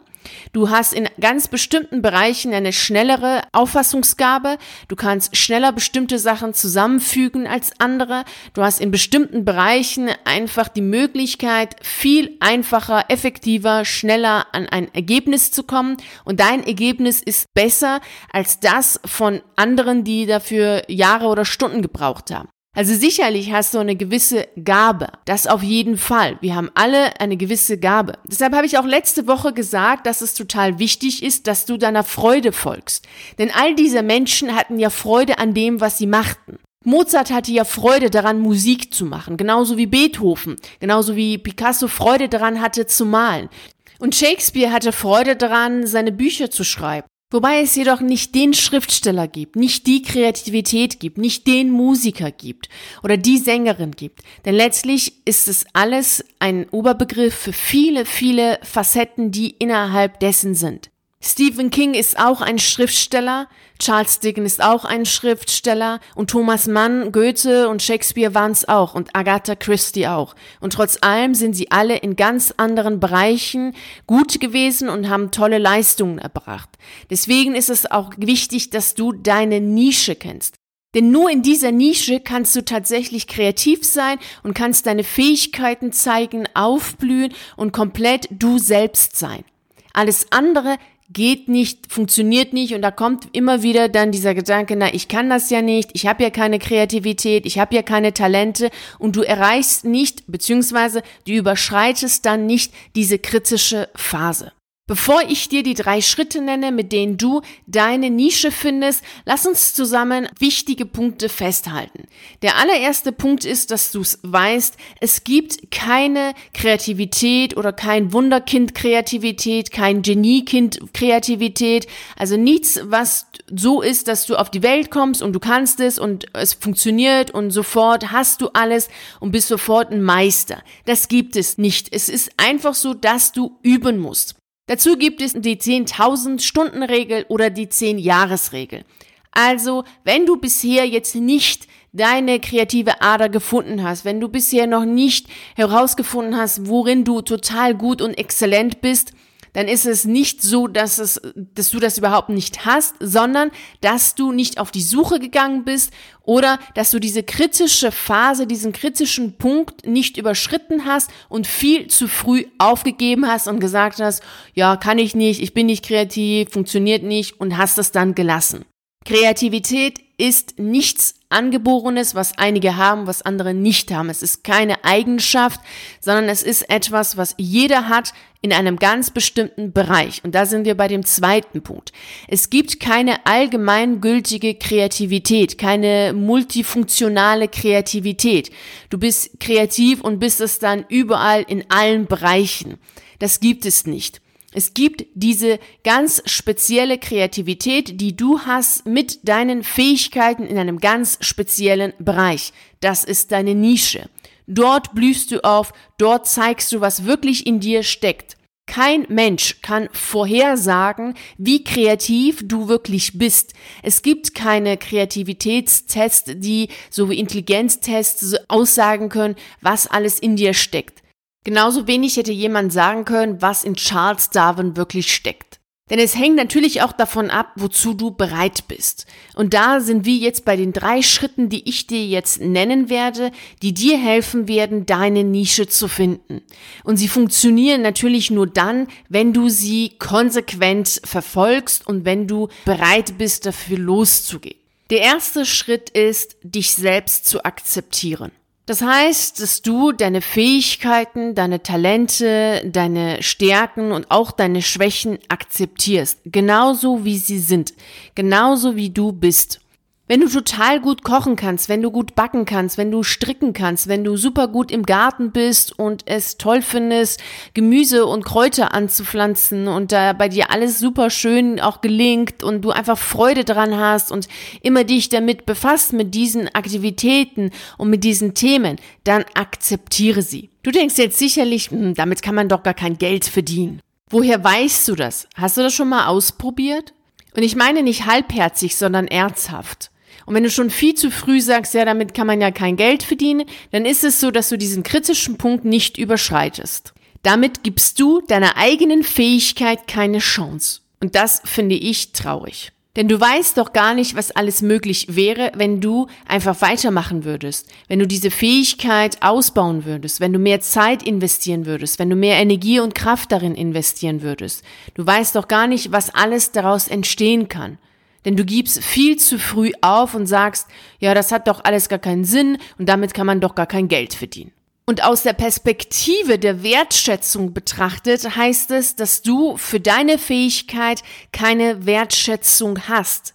Du 0.52 0.70
hast 0.70 0.92
in 0.92 1.08
ganz 1.20 1.48
bestimmten 1.48 2.02
Bereichen 2.02 2.52
eine 2.52 2.72
schnellere 2.72 3.42
Auffassungsgabe. 3.52 4.58
Du 4.88 4.96
kannst 4.96 5.36
schneller 5.36 5.72
bestimmte 5.72 6.18
Sachen 6.18 6.54
zusammenfügen 6.54 7.46
als 7.46 7.70
andere. 7.78 8.24
Du 8.54 8.62
hast 8.62 8.80
in 8.80 8.90
bestimmten 8.90 9.44
Bereichen 9.44 10.10
einfach 10.24 10.68
die 10.68 10.82
Möglichkeit, 10.82 11.76
viel 11.82 12.36
einfacher, 12.40 13.04
effektiver, 13.08 13.84
schneller 13.84 14.46
an 14.52 14.66
ein 14.68 14.92
Ergebnis 14.94 15.52
zu 15.52 15.62
kommen. 15.62 15.96
Und 16.24 16.40
dein 16.40 16.64
Ergebnis 16.64 17.20
ist 17.22 17.52
besser 17.54 18.00
als 18.32 18.60
das 18.60 19.00
von 19.04 19.42
anderen, 19.56 20.04
die 20.04 20.26
dafür 20.26 20.82
Jahre 20.88 21.26
oder 21.26 21.44
Stunden 21.44 21.82
gebraucht 21.82 22.30
haben. 22.30 22.48
Also 22.72 22.94
sicherlich 22.94 23.52
hast 23.52 23.74
du 23.74 23.78
eine 23.78 23.96
gewisse 23.96 24.46
Gabe. 24.62 25.08
Das 25.24 25.48
auf 25.48 25.62
jeden 25.62 25.96
Fall. 25.96 26.38
Wir 26.40 26.54
haben 26.54 26.70
alle 26.74 27.20
eine 27.20 27.36
gewisse 27.36 27.78
Gabe. 27.78 28.14
Deshalb 28.24 28.54
habe 28.54 28.66
ich 28.66 28.78
auch 28.78 28.84
letzte 28.84 29.26
Woche 29.26 29.52
gesagt, 29.52 30.06
dass 30.06 30.20
es 30.20 30.34
total 30.34 30.78
wichtig 30.78 31.24
ist, 31.24 31.48
dass 31.48 31.66
du 31.66 31.76
deiner 31.76 32.04
Freude 32.04 32.52
folgst. 32.52 33.08
Denn 33.38 33.50
all 33.50 33.74
diese 33.74 34.02
Menschen 34.02 34.54
hatten 34.54 34.78
ja 34.78 34.90
Freude 34.90 35.38
an 35.38 35.52
dem, 35.52 35.80
was 35.80 35.98
sie 35.98 36.06
machten. 36.06 36.58
Mozart 36.84 37.30
hatte 37.30 37.52
ja 37.52 37.64
Freude 37.64 38.08
daran, 38.08 38.40
Musik 38.40 38.94
zu 38.94 39.04
machen, 39.04 39.36
genauso 39.36 39.76
wie 39.76 39.86
Beethoven, 39.86 40.56
genauso 40.78 41.14
wie 41.14 41.36
Picasso 41.36 41.88
Freude 41.88 42.30
daran 42.30 42.62
hatte 42.62 42.86
zu 42.86 43.04
malen. 43.04 43.50
Und 43.98 44.14
Shakespeare 44.14 44.72
hatte 44.72 44.92
Freude 44.92 45.36
daran, 45.36 45.86
seine 45.86 46.12
Bücher 46.12 46.50
zu 46.50 46.64
schreiben. 46.64 47.06
Wobei 47.32 47.60
es 47.60 47.76
jedoch 47.76 48.00
nicht 48.00 48.34
den 48.34 48.54
Schriftsteller 48.54 49.28
gibt, 49.28 49.54
nicht 49.54 49.86
die 49.86 50.02
Kreativität 50.02 50.98
gibt, 50.98 51.16
nicht 51.16 51.46
den 51.46 51.70
Musiker 51.70 52.32
gibt 52.32 52.68
oder 53.04 53.16
die 53.16 53.38
Sängerin 53.38 53.92
gibt. 53.92 54.22
Denn 54.44 54.54
letztlich 54.54 55.24
ist 55.24 55.46
es 55.46 55.64
alles 55.72 56.24
ein 56.40 56.68
Oberbegriff 56.70 57.34
für 57.34 57.52
viele, 57.52 58.04
viele 58.04 58.58
Facetten, 58.62 59.30
die 59.30 59.50
innerhalb 59.50 60.18
dessen 60.18 60.56
sind. 60.56 60.90
Stephen 61.22 61.68
King 61.68 61.92
ist 61.92 62.18
auch 62.18 62.40
ein 62.40 62.58
Schriftsteller, 62.58 63.46
Charles 63.78 64.20
Dickens 64.20 64.52
ist 64.52 64.62
auch 64.62 64.86
ein 64.86 65.04
Schriftsteller 65.04 66.00
und 66.14 66.30
Thomas 66.30 66.66
Mann, 66.66 67.12
Goethe 67.12 67.68
und 67.68 67.82
Shakespeare 67.82 68.34
waren 68.34 68.52
es 68.52 68.66
auch 68.66 68.94
und 68.94 69.14
Agatha 69.14 69.54
Christie 69.54 70.06
auch. 70.06 70.34
Und 70.60 70.72
trotz 70.72 70.98
allem 71.02 71.34
sind 71.34 71.54
sie 71.54 71.70
alle 71.70 71.98
in 71.98 72.16
ganz 72.16 72.54
anderen 72.56 73.00
Bereichen 73.00 73.74
gut 74.06 74.40
gewesen 74.40 74.88
und 74.88 75.10
haben 75.10 75.30
tolle 75.30 75.58
Leistungen 75.58 76.18
erbracht. 76.18 76.70
Deswegen 77.10 77.54
ist 77.54 77.68
es 77.68 77.90
auch 77.90 78.12
wichtig, 78.16 78.70
dass 78.70 78.94
du 78.94 79.12
deine 79.12 79.60
Nische 79.60 80.14
kennst. 80.14 80.54
Denn 80.94 81.10
nur 81.10 81.30
in 81.30 81.42
dieser 81.42 81.70
Nische 81.70 82.20
kannst 82.20 82.56
du 82.56 82.64
tatsächlich 82.64 83.26
kreativ 83.26 83.84
sein 83.84 84.18
und 84.42 84.54
kannst 84.54 84.86
deine 84.86 85.04
Fähigkeiten 85.04 85.92
zeigen, 85.92 86.48
aufblühen 86.54 87.34
und 87.56 87.72
komplett 87.72 88.26
du 88.30 88.58
selbst 88.58 89.16
sein. 89.16 89.44
Alles 89.92 90.26
andere 90.30 90.78
geht 91.12 91.48
nicht, 91.48 91.92
funktioniert 91.92 92.52
nicht 92.52 92.74
und 92.74 92.82
da 92.82 92.90
kommt 92.90 93.28
immer 93.32 93.62
wieder 93.62 93.88
dann 93.88 94.12
dieser 94.12 94.34
Gedanke, 94.34 94.76
na, 94.76 94.92
ich 94.94 95.08
kann 95.08 95.28
das 95.28 95.50
ja 95.50 95.60
nicht, 95.62 95.90
ich 95.94 96.06
habe 96.06 96.22
ja 96.22 96.30
keine 96.30 96.58
Kreativität, 96.58 97.46
ich 97.46 97.58
habe 97.58 97.74
ja 97.74 97.82
keine 97.82 98.14
Talente 98.14 98.70
und 98.98 99.16
du 99.16 99.22
erreichst 99.22 99.84
nicht, 99.84 100.24
beziehungsweise 100.26 101.02
du 101.26 101.32
überschreitest 101.32 102.24
dann 102.26 102.46
nicht 102.46 102.72
diese 102.94 103.18
kritische 103.18 103.88
Phase. 103.94 104.52
Bevor 104.90 105.22
ich 105.28 105.48
dir 105.48 105.62
die 105.62 105.74
drei 105.74 106.00
Schritte 106.00 106.40
nenne, 106.40 106.72
mit 106.72 106.90
denen 106.90 107.16
du 107.16 107.42
deine 107.68 108.10
Nische 108.10 108.50
findest, 108.50 109.04
lass 109.24 109.46
uns 109.46 109.72
zusammen 109.72 110.26
wichtige 110.40 110.84
Punkte 110.84 111.28
festhalten. 111.28 112.08
Der 112.42 112.56
allererste 112.56 113.12
Punkt 113.12 113.44
ist, 113.44 113.70
dass 113.70 113.92
du 113.92 114.00
es 114.00 114.18
weißt, 114.24 114.76
es 115.00 115.22
gibt 115.22 115.70
keine 115.70 116.34
Kreativität 116.54 117.56
oder 117.56 117.72
kein 117.72 118.12
Wunderkind-Kreativität, 118.12 119.70
kein 119.70 120.02
Genie-Kind-Kreativität, 120.02 121.86
also 122.16 122.36
nichts, 122.36 122.80
was 122.82 123.26
so 123.48 123.82
ist, 123.82 124.08
dass 124.08 124.26
du 124.26 124.34
auf 124.34 124.50
die 124.50 124.64
Welt 124.64 124.90
kommst 124.90 125.22
und 125.22 125.34
du 125.34 125.38
kannst 125.38 125.78
es 125.78 126.00
und 126.00 126.26
es 126.32 126.54
funktioniert 126.54 127.30
und 127.30 127.52
sofort 127.52 128.10
hast 128.10 128.42
du 128.42 128.48
alles 128.54 128.88
und 129.20 129.30
bist 129.30 129.46
sofort 129.46 129.92
ein 129.92 130.02
Meister. 130.02 130.64
Das 130.84 131.06
gibt 131.06 131.36
es 131.36 131.58
nicht. 131.58 131.92
Es 131.92 132.08
ist 132.08 132.32
einfach 132.38 132.74
so, 132.74 132.92
dass 132.92 133.30
du 133.30 133.56
üben 133.62 133.98
musst. 133.98 134.39
Dazu 134.70 134.96
gibt 134.96 135.20
es 135.20 135.32
die 135.32 135.56
10.000 135.56 136.40
Stunden 136.40 136.84
Regel 136.84 137.24
oder 137.26 137.50
die 137.50 137.68
10 137.68 137.98
Jahresregel. 137.98 138.84
Also, 139.32 139.82
wenn 140.04 140.26
du 140.26 140.36
bisher 140.36 140.86
jetzt 140.86 141.16
nicht 141.16 141.66
deine 141.92 142.38
kreative 142.38 143.02
Ader 143.02 143.28
gefunden 143.28 143.82
hast, 143.82 144.04
wenn 144.04 144.20
du 144.20 144.28
bisher 144.28 144.68
noch 144.68 144.84
nicht 144.84 145.26
herausgefunden 145.56 146.36
hast, 146.36 146.68
worin 146.68 147.02
du 147.02 147.20
total 147.20 147.74
gut 147.74 148.00
und 148.00 148.16
exzellent 148.16 148.80
bist, 148.80 149.12
dann 149.52 149.68
ist 149.68 149.86
es 149.86 150.04
nicht 150.04 150.42
so, 150.42 150.66
dass, 150.66 150.98
es, 150.98 151.20
dass 151.34 151.70
du 151.70 151.80
das 151.80 151.98
überhaupt 151.98 152.28
nicht 152.28 152.64
hast, 152.64 152.94
sondern 153.00 153.50
dass 153.80 154.14
du 154.14 154.32
nicht 154.32 154.58
auf 154.58 154.70
die 154.70 154.82
Suche 154.82 155.18
gegangen 155.18 155.64
bist 155.64 155.92
oder 156.22 156.58
dass 156.74 156.90
du 156.90 156.98
diese 156.98 157.22
kritische 157.22 157.92
Phase, 157.92 158.46
diesen 158.46 158.72
kritischen 158.72 159.36
Punkt 159.36 159.86
nicht 159.86 160.16
überschritten 160.16 160.84
hast 160.84 161.10
und 161.28 161.46
viel 161.46 161.88
zu 161.88 162.08
früh 162.08 162.44
aufgegeben 162.58 163.26
hast 163.26 163.48
und 163.48 163.60
gesagt 163.60 164.00
hast, 164.00 164.22
ja, 164.54 164.76
kann 164.76 164.98
ich 164.98 165.14
nicht, 165.14 165.42
ich 165.42 165.54
bin 165.54 165.66
nicht 165.66 165.84
kreativ, 165.84 166.50
funktioniert 166.50 167.02
nicht 167.02 167.40
und 167.40 167.56
hast 167.56 167.78
es 167.78 167.92
dann 167.92 168.14
gelassen. 168.14 168.64
Kreativität 169.04 169.98
ist 170.18 170.58
nichts 170.58 171.14
Angeborenes, 171.30 172.14
was 172.14 172.36
einige 172.36 172.76
haben, 172.76 173.06
was 173.06 173.22
andere 173.22 173.54
nicht 173.54 173.92
haben. 173.92 174.10
Es 174.10 174.22
ist 174.22 174.44
keine 174.44 174.84
Eigenschaft, 174.84 175.60
sondern 176.00 176.28
es 176.28 176.42
ist 176.42 176.68
etwas, 176.68 177.16
was 177.16 177.34
jeder 177.38 177.88
hat 177.88 178.12
in 178.42 178.52
einem 178.52 178.76
ganz 178.76 179.10
bestimmten 179.10 179.72
Bereich. 179.72 180.24
Und 180.24 180.34
da 180.34 180.46
sind 180.46 180.64
wir 180.64 180.76
bei 180.76 180.88
dem 180.88 181.04
zweiten 181.04 181.62
Punkt. 181.62 181.92
Es 182.26 182.50
gibt 182.50 182.80
keine 182.80 183.26
allgemeingültige 183.26 184.54
Kreativität, 184.54 185.58
keine 185.58 186.12
multifunktionale 186.14 187.48
Kreativität. 187.48 188.50
Du 188.88 188.98
bist 188.98 189.40
kreativ 189.40 190.00
und 190.00 190.18
bist 190.18 190.40
es 190.40 190.58
dann 190.58 190.84
überall 190.88 191.42
in 191.42 191.64
allen 191.70 192.06
Bereichen. 192.06 192.78
Das 193.18 193.40
gibt 193.40 193.66
es 193.66 193.86
nicht. 193.86 194.20
Es 194.52 194.74
gibt 194.74 195.04
diese 195.14 195.60
ganz 195.84 196.22
spezielle 196.26 196.98
Kreativität, 196.98 198.00
die 198.00 198.16
du 198.16 198.40
hast 198.40 198.84
mit 198.84 199.28
deinen 199.28 199.62
Fähigkeiten 199.62 200.44
in 200.44 200.58
einem 200.58 200.80
ganz 200.80 201.18
speziellen 201.20 201.92
Bereich. 202.00 202.52
Das 202.80 203.04
ist 203.04 203.30
deine 203.30 203.54
Nische. 203.54 204.08
Dort 204.48 204.92
blühst 204.94 205.30
du 205.30 205.44
auf, 205.44 205.72
dort 205.98 206.26
zeigst 206.26 206.72
du, 206.72 206.80
was 206.80 207.04
wirklich 207.04 207.46
in 207.46 207.60
dir 207.60 207.84
steckt. 207.84 208.36
Kein 208.66 209.06
Mensch 209.08 209.62
kann 209.62 209.88
vorhersagen, 209.92 211.14
wie 211.38 211.62
kreativ 211.62 212.42
du 212.44 212.68
wirklich 212.68 213.18
bist. 213.18 213.52
Es 213.82 214.02
gibt 214.02 214.34
keine 214.34 214.76
Kreativitätstests, 214.76 216.32
die 216.36 216.68
so 216.88 217.10
wie 217.10 217.18
Intelligenztests 217.18 218.34
aussagen 218.48 219.08
können, 219.08 219.36
was 219.60 219.86
alles 219.86 220.18
in 220.18 220.36
dir 220.36 220.54
steckt. 220.54 221.02
Genauso 221.44 221.86
wenig 221.86 222.16
hätte 222.16 222.32
jemand 222.32 222.72
sagen 222.72 223.04
können, 223.04 223.40
was 223.40 223.64
in 223.64 223.74
Charles 223.74 224.30
Darwin 224.30 224.76
wirklich 224.76 225.14
steckt. 225.14 225.60
Denn 225.90 225.98
es 225.98 226.16
hängt 226.16 226.36
natürlich 226.36 226.82
auch 226.82 226.92
davon 226.92 227.30
ab, 227.30 227.48
wozu 227.56 227.94
du 227.94 228.12
bereit 228.12 228.68
bist. 228.68 229.06
Und 229.34 229.54
da 229.54 229.80
sind 229.80 230.04
wir 230.04 230.14
jetzt 230.14 230.44
bei 230.44 230.54
den 230.54 230.72
drei 230.72 231.02
Schritten, 231.02 231.48
die 231.48 231.68
ich 231.68 231.88
dir 231.88 232.06
jetzt 232.06 232.40
nennen 232.40 232.88
werde, 232.88 233.32
die 233.60 233.74
dir 233.74 233.98
helfen 233.98 234.46
werden, 234.46 234.86
deine 234.86 235.24
Nische 235.24 235.66
zu 235.66 235.88
finden. 235.88 236.42
Und 236.84 236.98
sie 236.98 237.08
funktionieren 237.08 237.82
natürlich 237.82 238.30
nur 238.30 238.46
dann, 238.46 238.86
wenn 239.08 239.32
du 239.32 239.48
sie 239.48 239.90
konsequent 239.98 241.00
verfolgst 241.04 241.84
und 241.88 242.04
wenn 242.04 242.28
du 242.28 242.48
bereit 242.64 243.18
bist, 243.18 243.46
dafür 243.46 243.78
loszugehen. 243.78 244.60
Der 244.90 245.00
erste 245.00 245.44
Schritt 245.44 245.90
ist, 245.90 246.36
dich 246.42 246.72
selbst 246.72 247.26
zu 247.26 247.44
akzeptieren. 247.44 248.30
Das 248.66 248.82
heißt, 248.82 249.40
dass 249.40 249.62
du 249.62 249.90
deine 249.92 250.20
Fähigkeiten, 250.20 251.34
deine 251.34 251.62
Talente, 251.62 252.62
deine 252.64 253.22
Stärken 253.22 253.90
und 253.90 254.10
auch 254.10 254.30
deine 254.30 254.62
Schwächen 254.62 255.18
akzeptierst, 255.28 256.20
genauso 256.24 257.04
wie 257.04 257.18
sie 257.18 257.40
sind, 257.40 257.74
genauso 258.14 258.76
wie 258.76 258.90
du 258.90 259.12
bist. 259.12 259.60
Wenn 260.10 260.22
du 260.22 260.28
total 260.28 260.80
gut 260.80 261.04
kochen 261.04 261.36
kannst, 261.36 261.68
wenn 261.68 261.82
du 261.82 261.92
gut 261.92 262.16
backen 262.16 262.44
kannst, 262.44 262.78
wenn 262.78 262.90
du 262.90 263.04
stricken 263.04 263.52
kannst, 263.52 263.86
wenn 263.86 264.02
du 264.02 264.16
super 264.16 264.48
gut 264.48 264.72
im 264.72 264.82
Garten 264.82 265.30
bist 265.30 265.78
und 265.78 266.02
es 266.06 266.36
toll 266.36 266.62
findest, 266.62 267.22
Gemüse 267.54 268.04
und 268.04 268.24
Kräuter 268.24 268.74
anzupflanzen 268.74 269.68
und 269.68 269.92
da 269.92 270.12
bei 270.12 270.28
dir 270.28 270.50
alles 270.50 270.80
super 270.80 271.10
schön 271.10 271.60
auch 271.60 271.80
gelingt 271.80 272.42
und 272.42 272.62
du 272.62 272.72
einfach 272.72 272.98
Freude 272.98 273.44
dran 273.44 273.76
hast 273.76 274.10
und 274.10 274.26
immer 274.62 274.82
dich 274.82 275.10
damit 275.10 275.46
befasst 275.46 275.92
mit 275.92 276.12
diesen 276.12 276.52
Aktivitäten 276.56 277.52
und 277.78 277.88
mit 277.88 278.02
diesen 278.02 278.34
Themen, 278.34 278.78
dann 279.04 279.24
akzeptiere 279.34 280.22
sie. 280.22 280.50
Du 280.64 280.72
denkst 280.72 280.98
jetzt 280.98 281.20
sicherlich, 281.20 281.70
hm, 281.70 281.94
damit 281.94 282.20
kann 282.20 282.34
man 282.34 282.48
doch 282.48 282.64
gar 282.64 282.74
kein 282.74 282.98
Geld 282.98 283.26
verdienen. 283.26 283.80
Woher 284.08 284.42
weißt 284.42 284.88
du 284.88 284.96
das? 284.96 285.28
Hast 285.36 285.56
du 285.56 285.62
das 285.62 285.72
schon 285.72 285.88
mal 285.88 286.06
ausprobiert? 286.06 286.94
Und 287.36 287.44
ich 287.44 287.54
meine 287.54 287.84
nicht 287.84 288.06
halbherzig, 288.06 288.74
sondern 288.74 289.06
ernsthaft. 289.06 289.92
Und 290.26 290.34
wenn 290.34 290.42
du 290.42 290.50
schon 290.50 290.70
viel 290.70 290.94
zu 290.94 291.10
früh 291.10 291.40
sagst, 291.40 291.74
ja, 291.74 291.84
damit 291.84 292.14
kann 292.14 292.26
man 292.26 292.40
ja 292.40 292.50
kein 292.50 292.76
Geld 292.76 293.02
verdienen, 293.02 293.44
dann 293.72 293.84
ist 293.84 294.04
es 294.04 294.20
so, 294.20 294.30
dass 294.30 294.48
du 294.48 294.58
diesen 294.58 294.82
kritischen 294.82 295.36
Punkt 295.36 295.64
nicht 295.64 295.98
überschreitest. 295.98 296.92
Damit 297.22 297.62
gibst 297.62 298.00
du 298.00 298.20
deiner 298.22 298.56
eigenen 298.56 299.02
Fähigkeit 299.02 299.86
keine 299.86 300.18
Chance. 300.18 300.80
Und 301.00 301.14
das 301.14 301.42
finde 301.44 301.74
ich 301.74 302.12
traurig. 302.12 302.72
Denn 302.96 303.06
du 303.06 303.20
weißt 303.20 303.56
doch 303.56 303.72
gar 303.72 303.94
nicht, 303.94 304.16
was 304.16 304.32
alles 304.32 304.62
möglich 304.62 305.06
wäre, 305.10 305.52
wenn 305.54 305.80
du 305.80 306.08
einfach 306.26 306.60
weitermachen 306.60 307.24
würdest, 307.24 307.68
wenn 307.86 308.00
du 308.00 308.06
diese 308.06 308.32
Fähigkeit 308.32 309.22
ausbauen 309.22 309.84
würdest, 309.84 310.18
wenn 310.18 310.32
du 310.32 310.40
mehr 310.40 310.60
Zeit 310.60 311.04
investieren 311.04 311.66
würdest, 311.66 312.00
wenn 312.00 312.10
du 312.10 312.16
mehr 312.16 312.38
Energie 312.38 312.80
und 312.80 312.96
Kraft 312.96 313.30
darin 313.30 313.54
investieren 313.54 314.22
würdest. 314.22 314.64
Du 314.94 315.06
weißt 315.06 315.36
doch 315.36 315.46
gar 315.46 315.68
nicht, 315.68 315.92
was 315.92 316.12
alles 316.12 316.50
daraus 316.50 316.88
entstehen 316.88 317.48
kann. 317.48 317.78
Denn 318.24 318.36
du 318.36 318.44
gibst 318.44 318.82
viel 318.84 319.16
zu 319.16 319.38
früh 319.38 319.72
auf 319.80 320.14
und 320.14 320.26
sagst, 320.26 320.68
ja, 320.98 321.14
das 321.14 321.32
hat 321.32 321.48
doch 321.48 321.64
alles 321.64 321.88
gar 321.88 321.98
keinen 321.98 322.24
Sinn 322.24 322.58
und 322.78 322.88
damit 322.88 323.14
kann 323.14 323.26
man 323.26 323.40
doch 323.40 323.54
gar 323.54 323.66
kein 323.66 323.88
Geld 323.88 324.14
verdienen. 324.14 324.52
Und 324.86 325.04
aus 325.04 325.22
der 325.22 325.34
Perspektive 325.34 326.38
der 326.38 326.62
Wertschätzung 326.62 327.54
betrachtet 327.54 328.36
heißt 328.36 328.72
es, 328.72 328.96
dass 328.96 329.22
du 329.22 329.56
für 329.56 329.78
deine 329.78 330.18
Fähigkeit 330.18 331.02
keine 331.32 331.86
Wertschätzung 331.86 332.88
hast. 332.88 333.34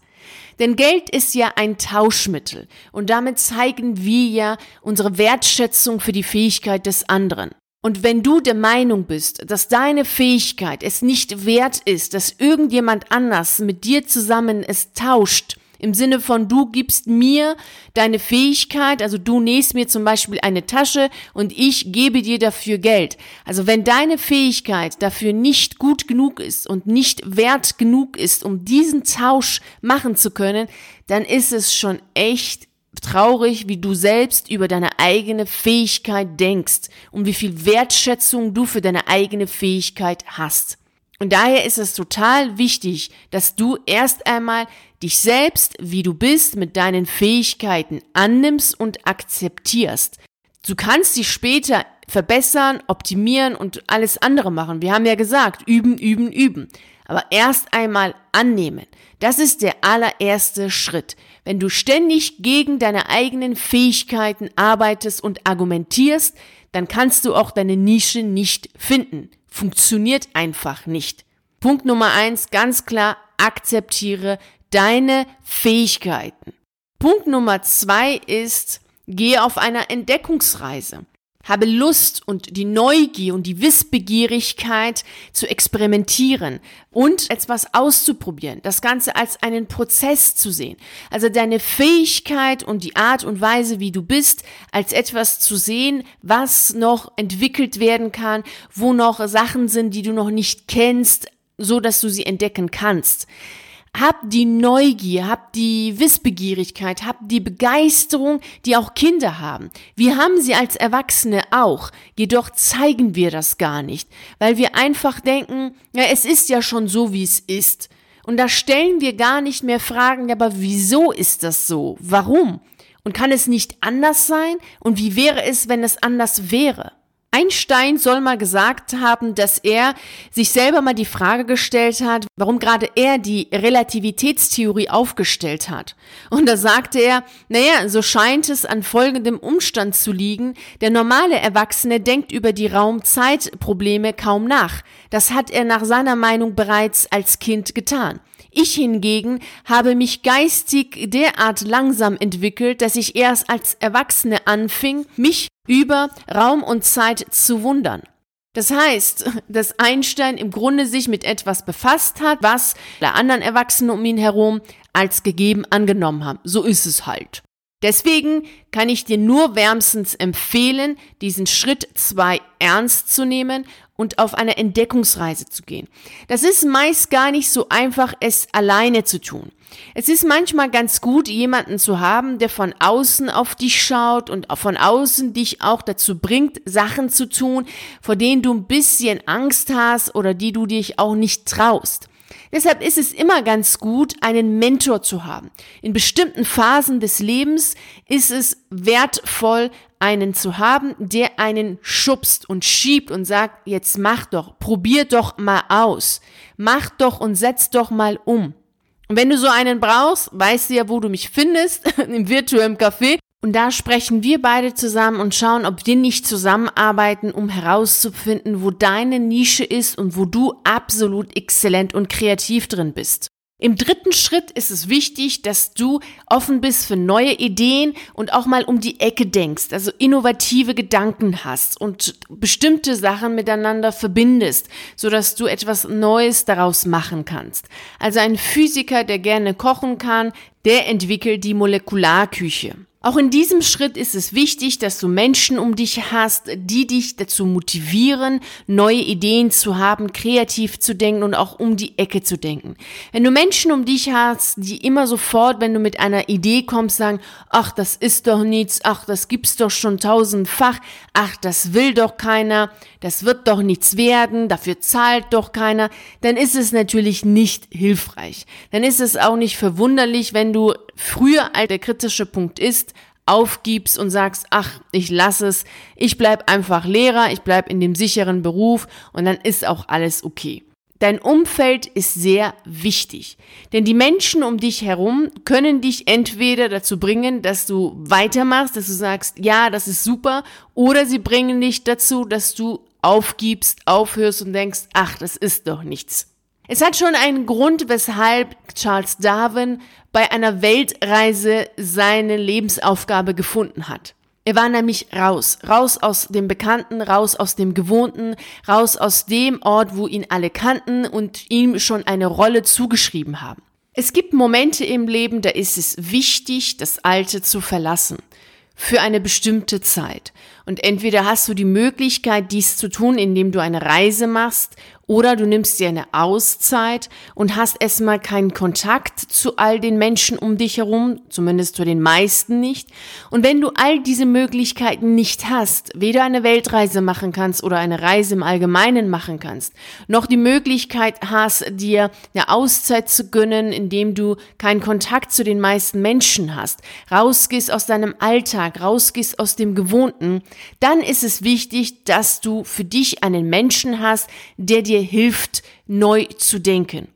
Denn 0.60 0.76
Geld 0.76 1.10
ist 1.10 1.34
ja 1.34 1.54
ein 1.56 1.78
Tauschmittel 1.78 2.68
und 2.92 3.10
damit 3.10 3.40
zeigen 3.40 4.04
wir 4.04 4.28
ja 4.28 4.58
unsere 4.82 5.18
Wertschätzung 5.18 6.00
für 6.00 6.12
die 6.12 6.24
Fähigkeit 6.24 6.86
des 6.86 7.08
anderen. 7.10 7.52
Und 7.86 8.02
wenn 8.02 8.24
du 8.24 8.40
der 8.40 8.56
Meinung 8.56 9.04
bist, 9.04 9.44
dass 9.52 9.68
deine 9.68 10.06
Fähigkeit 10.06 10.82
es 10.82 11.04
nicht 11.04 11.46
wert 11.46 11.82
ist, 11.86 12.16
dass 12.16 12.34
irgendjemand 12.40 13.12
anders 13.12 13.60
mit 13.60 13.84
dir 13.84 14.08
zusammen 14.08 14.64
es 14.64 14.94
tauscht, 14.94 15.60
im 15.78 15.94
Sinne 15.94 16.20
von 16.20 16.48
du 16.48 16.66
gibst 16.66 17.06
mir 17.06 17.56
deine 17.94 18.18
Fähigkeit, 18.18 19.04
also 19.04 19.20
du 19.20 19.40
nähst 19.40 19.76
mir 19.76 19.88
zum 19.88 20.04
Beispiel 20.04 20.40
eine 20.42 20.66
Tasche 20.66 21.12
und 21.36 21.56
ich 21.56 21.92
gebe 21.92 22.24
dir 22.24 22.40
dafür 22.40 22.80
Geld. 22.80 23.18
Also 23.46 23.68
wenn 23.68 23.84
deine 23.84 24.18
Fähigkeit 24.18 25.00
dafür 25.04 25.34
nicht 25.34 25.78
gut 25.78 26.08
genug 26.08 26.40
ist 26.40 26.68
und 26.68 26.88
nicht 26.88 27.22
wert 27.38 27.78
genug 27.78 28.18
ist, 28.18 28.44
um 28.44 28.66
diesen 28.66 29.04
Tausch 29.04 29.62
machen 29.82 30.16
zu 30.16 30.32
können, 30.32 30.68
dann 31.06 31.24
ist 31.24 31.54
es 31.54 31.76
schon 31.76 32.00
echt 32.16 32.68
traurig, 33.02 33.68
wie 33.68 33.78
du 33.78 33.94
selbst 33.94 34.50
über 34.50 34.68
deine 34.68 35.00
eigene 35.00 35.46
Fähigkeit 35.46 36.40
denkst 36.40 36.90
und 37.12 37.26
wie 37.26 37.34
viel 37.34 37.66
Wertschätzung 37.66 38.54
du 38.54 38.66
für 38.66 38.82
deine 38.82 39.08
eigene 39.08 39.48
Fähigkeit 39.48 40.24
hast. 40.28 40.78
Und 41.20 41.32
daher 41.32 41.66
ist 41.66 41.78
es 41.78 41.94
total 41.94 42.58
wichtig, 42.58 43.12
dass 43.32 43.56
du 43.56 43.78
erst 43.86 44.28
einmal 44.28 44.68
dich 45.02 45.18
selbst, 45.18 45.76
wie 45.80 46.04
du 46.04 46.14
bist, 46.14 46.56
mit 46.56 46.76
deinen 46.76 47.06
Fähigkeiten 47.06 48.02
annimmst 48.14 48.78
und 48.78 49.08
akzeptierst. 49.08 50.20
Du 50.68 50.76
kannst 50.76 51.16
dich 51.16 51.32
später 51.32 51.86
verbessern, 52.08 52.84
optimieren 52.88 53.56
und 53.56 53.84
alles 53.88 54.18
andere 54.18 54.52
machen. 54.52 54.82
Wir 54.82 54.94
haben 54.94 55.06
ja 55.06 55.16
gesagt, 55.16 55.68
üben, 55.68 55.98
üben, 55.98 56.32
üben. 56.32 56.70
Aber 57.08 57.24
erst 57.30 57.74
einmal 57.74 58.16
annehmen. 58.32 58.86
Das 59.20 59.40
ist 59.40 59.62
der 59.62 59.76
allererste 59.82 60.72
Schritt. 60.72 61.16
Wenn 61.46 61.60
du 61.60 61.70
ständig 61.70 62.38
gegen 62.40 62.80
deine 62.80 63.08
eigenen 63.08 63.56
Fähigkeiten 63.56 64.50
arbeitest 64.56 65.24
und 65.24 65.48
argumentierst, 65.48 66.36
dann 66.72 66.88
kannst 66.88 67.24
du 67.24 67.36
auch 67.36 67.52
deine 67.52 67.78
Nische 67.78 68.24
nicht 68.24 68.70
finden. 68.78 69.30
Funktioniert 69.48 70.28
einfach 70.34 70.88
nicht. 70.88 71.24
Punkt 71.60 71.86
Nummer 71.86 72.12
eins, 72.14 72.50
ganz 72.50 72.86
klar, 72.86 73.18
akzeptiere 73.38 74.40
deine 74.72 75.28
Fähigkeiten. 75.44 76.54
Punkt 77.00 77.28
Nummer 77.28 77.62
zwei 77.62 78.16
ist, 78.16 78.82
gehe 79.08 79.44
auf 79.44 79.58
einer 79.58 79.92
Entdeckungsreise. 79.92 81.06
Habe 81.46 81.66
Lust 81.66 82.28
und 82.28 82.58
die 82.58 82.66
Neugier 82.66 83.34
und 83.34 83.48
die 83.48 83.62
Wissbegierigkeit 83.62 85.04
zu 85.32 85.48
experimentieren 85.48 86.60
und 86.92 87.30
etwas 87.30 87.74
auszuprobieren. 87.74 88.60
Das 88.64 88.82
Ganze 88.82 89.16
als 89.16 89.42
einen 89.42 89.68
Prozess 89.68 90.36
zu 90.36 90.52
sehen. 90.52 90.78
Also 91.10 91.30
deine 91.30 91.60
Fähigkeit 91.60 92.64
und 92.64 92.84
die 92.84 92.96
Art 92.96 93.24
und 93.24 93.40
Weise, 93.40 93.80
wie 93.80 93.92
du 93.92 94.02
bist, 94.02 94.44
als 94.72 94.92
etwas 94.92 95.40
zu 95.40 95.56
sehen, 95.56 96.04
was 96.22 96.74
noch 96.74 97.14
entwickelt 97.16 97.80
werden 97.80 98.12
kann, 98.12 98.44
wo 98.74 98.92
noch 98.92 99.26
Sachen 99.28 99.70
sind, 99.70 99.94
die 99.94 100.02
du 100.02 100.12
noch 100.12 100.32
nicht 100.32 100.68
kennst, 100.68 101.28
so 101.58 101.80
dass 101.80 102.02
du 102.02 102.10
sie 102.10 102.26
entdecken 102.26 102.72
kannst. 102.72 103.28
Hab 103.98 104.18
die 104.24 104.44
Neugier, 104.44 105.28
hab 105.28 105.54
die 105.54 105.98
Wissbegierigkeit, 105.98 107.06
hab 107.06 107.18
die 107.22 107.40
Begeisterung, 107.40 108.42
die 108.66 108.76
auch 108.76 108.94
Kinder 108.94 109.40
haben. 109.40 109.72
Wir 109.96 110.18
haben 110.18 110.42
sie 110.42 110.54
als 110.54 110.76
Erwachsene 110.76 111.44
auch, 111.52 111.92
jedoch 112.18 112.50
zeigen 112.50 113.16
wir 113.16 113.32
das 113.32 113.58
gar 113.58 113.84
nicht, 113.84 114.10
weil 114.38 114.58
wir 114.58 114.76
einfach 114.76 115.22
denken, 115.22 115.76
ja, 115.94 116.04
es 116.12 116.26
ist 116.26 116.50
ja 116.50 116.62
schon 116.62 116.90
so, 116.90 117.14
wie 117.14 117.24
es 117.24 117.40
ist. 117.40 117.90
Und 118.26 118.38
da 118.38 118.50
stellen 118.50 119.00
wir 119.00 119.14
gar 119.14 119.40
nicht 119.40 119.64
mehr 119.64 119.80
Fragen, 119.80 120.30
aber 120.30 120.52
wieso 120.56 121.14
ist 121.14 121.44
das 121.44 121.66
so? 121.66 121.96
Warum? 122.02 122.60
Und 123.06 123.14
kann 123.14 123.32
es 123.32 123.48
nicht 123.48 123.78
anders 123.82 124.28
sein? 124.28 124.56
Und 124.80 124.98
wie 124.98 125.16
wäre 125.16 125.44
es, 125.44 125.70
wenn 125.70 125.84
es 125.84 126.02
anders 126.02 126.52
wäre? 126.52 126.92
Einstein 127.36 127.98
soll 127.98 128.22
mal 128.22 128.38
gesagt 128.38 128.94
haben, 128.94 129.36
dass 129.36 129.58
er 129.58 129.94
sich 130.32 130.52
selber 130.52 130.80
mal 130.82 130.94
die 130.94 131.04
Frage 131.04 131.44
gestellt 131.44 132.00
hat, 132.00 132.28
warum 132.38 132.60
gerade 132.60 132.90
er 132.96 133.18
die 133.18 133.50
Relativitätstheorie 133.52 134.90
aufgestellt 134.90 135.70
hat. 135.70 135.98
Und 136.30 136.48
da 136.48 136.56
sagte 136.56 137.00
er, 137.00 137.26
naja, 137.50 137.90
so 137.90 138.02
scheint 138.02 138.48
es 138.48 138.66
an 138.66 138.84
folgendem 138.84 139.38
Umstand 139.38 139.96
zu 139.96 140.14
liegen. 140.14 140.54
Der 140.80 140.92
normale 140.92 141.36
Erwachsene 141.36 142.00
denkt 142.00 142.32
über 142.32 142.54
die 142.54 142.68
Raum-Zeit-Probleme 142.68 144.14
kaum 144.14 144.46
nach. 144.46 144.82
Das 145.10 145.32
hat 145.32 145.52
er 145.52 145.66
nach 145.66 145.84
seiner 145.84 146.16
Meinung 146.16 146.56
bereits 146.56 147.12
als 147.12 147.40
Kind 147.40 147.76
getan. 147.76 148.22
Ich 148.52 148.76
hingegen 148.76 149.40
habe 149.66 149.96
mich 149.96 150.22
geistig 150.22 151.10
derart 151.12 151.62
langsam 151.62 152.18
entwickelt, 152.18 152.82
dass 152.82 152.96
ich 152.96 153.16
erst 153.16 153.50
als 153.50 153.76
Erwachsene 153.76 154.48
anfing, 154.48 155.06
mich 155.18 155.48
über 155.68 156.10
Raum 156.34 156.64
und 156.64 156.84
Zeit 156.84 157.26
zu 157.32 157.64
wundern. 157.64 158.04
Das 158.54 158.72
heißt, 158.72 159.30
dass 159.50 159.78
Einstein 159.80 160.38
im 160.38 160.50
Grunde 160.50 160.86
sich 160.86 161.08
mit 161.08 161.24
etwas 161.24 161.66
befasst 161.66 162.22
hat, 162.22 162.40
was 162.42 162.74
der 163.02 163.16
anderen 163.16 163.42
Erwachsenen 163.42 163.92
um 163.92 164.04
ihn 164.06 164.18
herum 164.18 164.62
als 164.94 165.24
gegeben 165.24 165.66
angenommen 165.70 166.24
haben. 166.24 166.40
So 166.44 166.64
ist 166.64 166.86
es 166.86 167.06
halt. 167.06 167.44
Deswegen 167.86 168.48
kann 168.72 168.90
ich 168.90 169.06
dir 169.06 169.20
nur 169.20 169.56
wärmstens 169.56 170.16
empfehlen, 170.16 170.98
diesen 171.22 171.46
Schritt 171.46 171.88
zwei 171.94 172.42
ernst 172.58 173.14
zu 173.14 173.26
nehmen 173.28 173.68
und 173.96 174.18
auf 174.18 174.34
eine 174.34 174.58
Entdeckungsreise 174.58 175.46
zu 175.46 175.62
gehen. 175.62 175.88
Das 176.28 176.42
ist 176.42 176.66
meist 176.66 177.12
gar 177.12 177.30
nicht 177.30 177.52
so 177.52 177.70
einfach, 177.70 178.16
es 178.22 178.48
alleine 178.54 179.04
zu 179.04 179.22
tun. 179.22 179.52
Es 179.94 180.10
ist 180.10 180.26
manchmal 180.26 180.72
ganz 180.72 181.00
gut, 181.00 181.28
jemanden 181.28 181.78
zu 181.78 182.00
haben, 182.00 182.40
der 182.40 182.50
von 182.50 182.74
außen 182.80 183.30
auf 183.30 183.54
dich 183.54 183.80
schaut 183.80 184.32
und 184.32 184.48
von 184.58 184.78
außen 184.78 185.34
dich 185.34 185.62
auch 185.62 185.84
dazu 185.84 186.18
bringt, 186.18 186.64
Sachen 186.66 187.10
zu 187.10 187.30
tun, 187.30 187.68
vor 188.02 188.16
denen 188.16 188.42
du 188.42 188.52
ein 188.52 188.66
bisschen 188.66 189.20
Angst 189.28 189.72
hast 189.72 190.16
oder 190.16 190.34
die 190.34 190.54
du 190.54 190.66
dich 190.66 190.98
auch 190.98 191.14
nicht 191.14 191.46
traust. 191.46 192.10
Deshalb 192.56 192.82
ist 192.82 192.98
es 192.98 193.12
immer 193.12 193.42
ganz 193.42 193.80
gut, 193.80 194.14
einen 194.22 194.60
Mentor 194.60 195.02
zu 195.02 195.26
haben. 195.26 195.52
In 195.82 195.92
bestimmten 195.92 196.46
Phasen 196.46 197.02
des 197.02 197.20
Lebens 197.20 197.76
ist 198.08 198.32
es 198.32 198.64
wertvoll, 198.70 199.72
einen 200.00 200.34
zu 200.34 200.58
haben, 200.58 200.96
der 200.98 201.38
einen 201.38 201.80
schubst 201.82 202.50
und 202.50 202.64
schiebt 202.64 203.12
und 203.12 203.26
sagt, 203.26 203.68
jetzt 203.68 203.98
mach 203.98 204.26
doch, 204.26 204.58
probier 204.58 205.04
doch 205.04 205.38
mal 205.38 205.64
aus, 205.68 206.22
mach 206.56 206.90
doch 206.92 207.20
und 207.20 207.36
setz 207.36 207.72
doch 207.72 207.92
mal 207.92 208.18
um. 208.24 208.54
Und 209.10 209.18
wenn 209.18 209.30
du 209.30 209.38
so 209.38 209.48
einen 209.48 209.82
brauchst, 209.82 210.30
weißt 210.32 210.70
du 210.70 210.76
ja, 210.76 210.88
wo 210.88 211.02
du 211.02 211.10
mich 211.10 211.30
findest, 211.30 211.86
im 212.08 212.30
virtuellen 212.30 212.78
Café. 212.78 213.20
Und 213.46 213.54
da 213.54 213.70
sprechen 213.70 214.24
wir 214.24 214.42
beide 214.42 214.74
zusammen 214.74 215.20
und 215.20 215.36
schauen, 215.36 215.68
ob 215.68 215.86
wir 215.86 215.96
nicht 215.96 216.26
zusammenarbeiten, 216.26 217.30
um 217.30 217.48
herauszufinden, 217.48 218.64
wo 218.64 218.72
deine 218.72 219.20
Nische 219.20 219.64
ist 219.64 220.00
und 220.00 220.18
wo 220.18 220.26
du 220.26 220.56
absolut 220.64 221.38
exzellent 221.38 221.94
und 221.94 222.10
kreativ 222.10 222.68
drin 222.68 222.94
bist. 222.94 223.28
Im 223.60 223.76
dritten 223.76 224.14
Schritt 224.14 224.50
ist 224.50 224.72
es 224.72 224.90
wichtig, 224.90 225.44
dass 225.44 225.76
du 225.76 226.00
offen 226.26 226.60
bist 226.60 226.88
für 226.88 226.96
neue 226.96 227.34
Ideen 227.34 227.94
und 228.16 228.34
auch 228.34 228.48
mal 228.48 228.64
um 228.64 228.80
die 228.80 229.00
Ecke 229.00 229.28
denkst, 229.28 229.68
also 229.70 229.92
innovative 230.00 230.74
Gedanken 230.74 231.46
hast 231.46 231.80
und 231.80 232.16
bestimmte 232.30 232.96
Sachen 232.96 233.36
miteinander 233.36 233.92
verbindest, 233.92 234.70
so 234.96 235.12
dass 235.12 235.36
du 235.36 235.46
etwas 235.46 235.88
Neues 235.88 236.46
daraus 236.46 236.88
machen 236.88 237.26
kannst. 237.26 237.70
Also 238.00 238.22
ein 238.22 238.38
Physiker, 238.38 239.04
der 239.04 239.20
gerne 239.20 239.54
kochen 239.54 240.00
kann, 240.00 240.34
der 240.66 240.88
entwickelt 240.88 241.44
die 241.44 241.54
Molekularküche. 241.54 242.74
Auch 243.06 243.18
in 243.18 243.30
diesem 243.30 243.62
Schritt 243.62 243.98
ist 243.98 244.16
es 244.16 244.34
wichtig, 244.34 244.80
dass 244.80 244.98
du 244.98 245.08
Menschen 245.08 245.60
um 245.60 245.76
dich 245.76 246.12
hast, 246.12 246.50
die 246.56 246.88
dich 246.88 247.16
dazu 247.18 247.46
motivieren, 247.46 248.40
neue 248.66 248.98
Ideen 248.98 249.52
zu 249.52 249.78
haben, 249.78 250.12
kreativ 250.12 250.80
zu 250.80 250.96
denken 250.96 251.22
und 251.22 251.36
auch 251.36 251.60
um 251.60 251.78
die 251.78 252.00
Ecke 252.00 252.24
zu 252.24 252.36
denken. 252.36 252.76
Wenn 253.12 253.24
du 253.24 253.30
Menschen 253.30 253.72
um 253.72 253.86
dich 253.86 254.12
hast, 254.12 254.56
die 254.58 254.78
immer 254.78 255.06
sofort, 255.06 255.62
wenn 255.62 255.76
du 255.76 255.80
mit 255.80 256.00
einer 256.00 256.30
Idee 256.30 256.64
kommst, 256.64 256.98
sagen, 256.98 257.20
ach, 257.52 257.72
das 257.74 257.96
ist 257.96 258.26
doch 258.26 258.44
nichts, 258.44 258.80
ach, 258.84 259.06
das 259.06 259.28
gibt's 259.28 259.56
doch 259.56 259.70
schon 259.70 260.00
tausendfach, 260.00 260.80
ach, 261.14 261.38
das 261.38 261.74
will 261.74 261.94
doch 261.94 262.18
keiner, 262.18 262.72
das 263.02 263.24
wird 263.24 263.48
doch 263.48 263.62
nichts 263.62 263.98
werden, 263.98 264.50
dafür 264.50 264.80
zahlt 264.80 265.26
doch 265.30 265.52
keiner, 265.52 265.92
dann 266.22 266.38
ist 266.38 266.56
es 266.56 266.72
natürlich 266.72 267.24
nicht 267.24 267.68
hilfreich. 267.70 268.48
Dann 268.72 268.84
ist 268.84 269.00
es 269.00 269.16
auch 269.16 269.36
nicht 269.36 269.58
verwunderlich, 269.58 270.34
wenn 270.34 270.54
du 270.54 270.74
früher, 270.96 271.56
als 271.56 271.68
der 271.68 271.80
kritische 271.80 272.26
Punkt 272.26 272.60
ist, 272.60 272.94
aufgibst 273.26 273.98
und 273.98 274.10
sagst, 274.10 274.46
ach, 274.52 274.80
ich 274.92 275.10
lasse 275.10 275.48
es, 275.48 275.66
ich 275.96 276.18
bleib 276.18 276.50
einfach 276.50 276.86
Lehrer, 276.86 277.32
ich 277.32 277.42
bleib 277.42 277.70
in 277.70 277.80
dem 277.80 277.96
sicheren 277.96 278.42
Beruf 278.42 278.88
und 279.14 279.26
dann 279.26 279.38
ist 279.38 279.66
auch 279.66 279.88
alles 279.88 280.24
okay. 280.24 280.64
Dein 281.00 281.20
Umfeld 281.20 281.88
ist 281.88 282.14
sehr 282.14 282.54
wichtig, 282.64 283.38
denn 283.74 283.84
die 283.84 283.94
Menschen 283.94 284.44
um 284.44 284.58
dich 284.58 284.82
herum 284.82 285.30
können 285.44 285.82
dich 285.82 286.08
entweder 286.08 286.70
dazu 286.70 287.00
bringen, 287.00 287.42
dass 287.42 287.66
du 287.66 287.94
weitermachst, 287.98 288.78
dass 288.78 288.88
du 288.88 288.94
sagst, 288.94 289.38
ja, 289.40 289.70
das 289.70 289.90
ist 289.90 290.06
super, 290.06 290.44
oder 290.74 291.06
sie 291.06 291.20
bringen 291.20 291.60
dich 291.60 291.84
dazu, 291.84 292.24
dass 292.24 292.56
du 292.56 292.80
aufgibst, 293.02 293.82
aufhörst 293.86 294.42
und 294.42 294.54
denkst, 294.54 294.84
ach, 294.94 295.18
das 295.18 295.36
ist 295.36 295.68
doch 295.68 295.84
nichts. 295.84 296.35
Es 296.68 296.82
hat 296.82 296.96
schon 296.96 297.14
einen 297.16 297.46
Grund, 297.46 297.90
weshalb 297.90 298.56
Charles 298.74 299.18
Darwin 299.18 299.82
bei 300.12 300.32
einer 300.32 300.62
Weltreise 300.62 301.70
seine 301.78 302.38
Lebensaufgabe 302.38 303.36
gefunden 303.36 303.88
hat. 303.88 304.16
Er 304.46 304.56
war 304.56 304.70
nämlich 304.70 305.08
raus, 305.16 305.60
raus 305.68 305.98
aus 305.98 306.28
dem 306.28 306.48
Bekannten, 306.48 307.02
raus 307.02 307.36
aus 307.36 307.56
dem 307.56 307.74
Gewohnten, 307.74 308.36
raus 308.68 308.96
aus 308.96 309.26
dem 309.26 309.62
Ort, 309.64 309.96
wo 309.96 310.08
ihn 310.08 310.26
alle 310.30 310.50
kannten 310.50 311.06
und 311.06 311.50
ihm 311.50 311.80
schon 311.80 312.06
eine 312.06 312.28
Rolle 312.28 312.62
zugeschrieben 312.62 313.42
haben. 313.42 313.62
Es 313.94 314.14
gibt 314.14 314.34
Momente 314.34 314.86
im 314.86 315.08
Leben, 315.08 315.42
da 315.42 315.50
ist 315.50 315.78
es 315.78 315.96
wichtig, 315.98 316.78
das 316.78 317.04
Alte 317.04 317.42
zu 317.42 317.62
verlassen. 317.62 318.18
Für 318.76 319.02
eine 319.02 319.22
bestimmte 319.22 319.82
Zeit. 319.82 320.34
Und 320.66 320.84
entweder 320.84 321.26
hast 321.26 321.48
du 321.48 321.54
die 321.54 321.66
Möglichkeit, 321.66 322.52
dies 322.52 322.78
zu 322.78 322.90
tun, 322.90 323.18
indem 323.18 323.52
du 323.52 323.60
eine 323.60 323.84
Reise 323.84 324.26
machst 324.26 324.76
oder 325.08 325.36
du 325.36 325.46
nimmst 325.46 325.80
dir 325.80 325.90
eine 325.90 326.06
Auszeit 326.14 327.10
und 327.36 327.56
hast 327.56 327.78
erstmal 327.80 328.20
keinen 328.20 328.54
Kontakt 328.54 329.20
zu 329.20 329.58
all 329.58 329.80
den 329.80 329.98
Menschen 329.98 330.40
um 330.40 330.58
dich 330.58 330.78
herum, 330.78 331.22
zumindest 331.30 331.76
zu 331.76 331.86
den 331.86 332.02
meisten 332.02 332.60
nicht. 332.60 332.90
Und 333.30 333.44
wenn 333.44 333.62
du 333.62 333.70
all 333.76 334.02
diese 334.02 334.26
Möglichkeiten 334.26 335.14
nicht 335.14 335.48
hast, 335.50 335.92
weder 335.96 336.24
eine 336.24 336.42
Weltreise 336.42 337.02
machen 337.02 337.32
kannst 337.32 337.64
oder 337.64 337.78
eine 337.78 338.02
Reise 338.02 338.34
im 338.34 338.44
Allgemeinen 338.44 339.10
machen 339.10 339.40
kannst, 339.40 339.74
noch 340.08 340.26
die 340.26 340.38
Möglichkeit 340.38 341.20
hast, 341.30 341.66
dir 341.70 342.10
eine 342.34 342.50
Auszeit 342.50 343.10
zu 343.10 343.30
gönnen, 343.30 343.72
indem 343.72 344.16
du 344.16 344.38
keinen 344.58 344.82
Kontakt 344.82 345.32
zu 345.32 345.44
den 345.44 345.60
meisten 345.60 346.02
Menschen 346.02 346.56
hast, 346.56 346.80
rausgehst 347.12 347.72
aus 347.72 347.86
deinem 347.86 348.16
Alltag, 348.20 348.82
rausgehst 348.82 349.38
aus 349.38 349.56
dem 349.56 349.76
Gewohnten, 349.76 350.42
dann 350.80 351.02
ist 351.02 351.24
es 351.24 351.44
wichtig, 351.44 352.06
dass 352.06 352.42
du 352.42 352.64
für 352.64 352.84
dich 352.84 353.24
einen 353.24 353.50
Menschen 353.50 354.00
hast, 354.00 354.30
der 354.58 354.82
dir 354.82 355.02
hilft, 355.02 355.64
neu 355.88 356.26
zu 356.26 356.60
denken. 356.60 357.08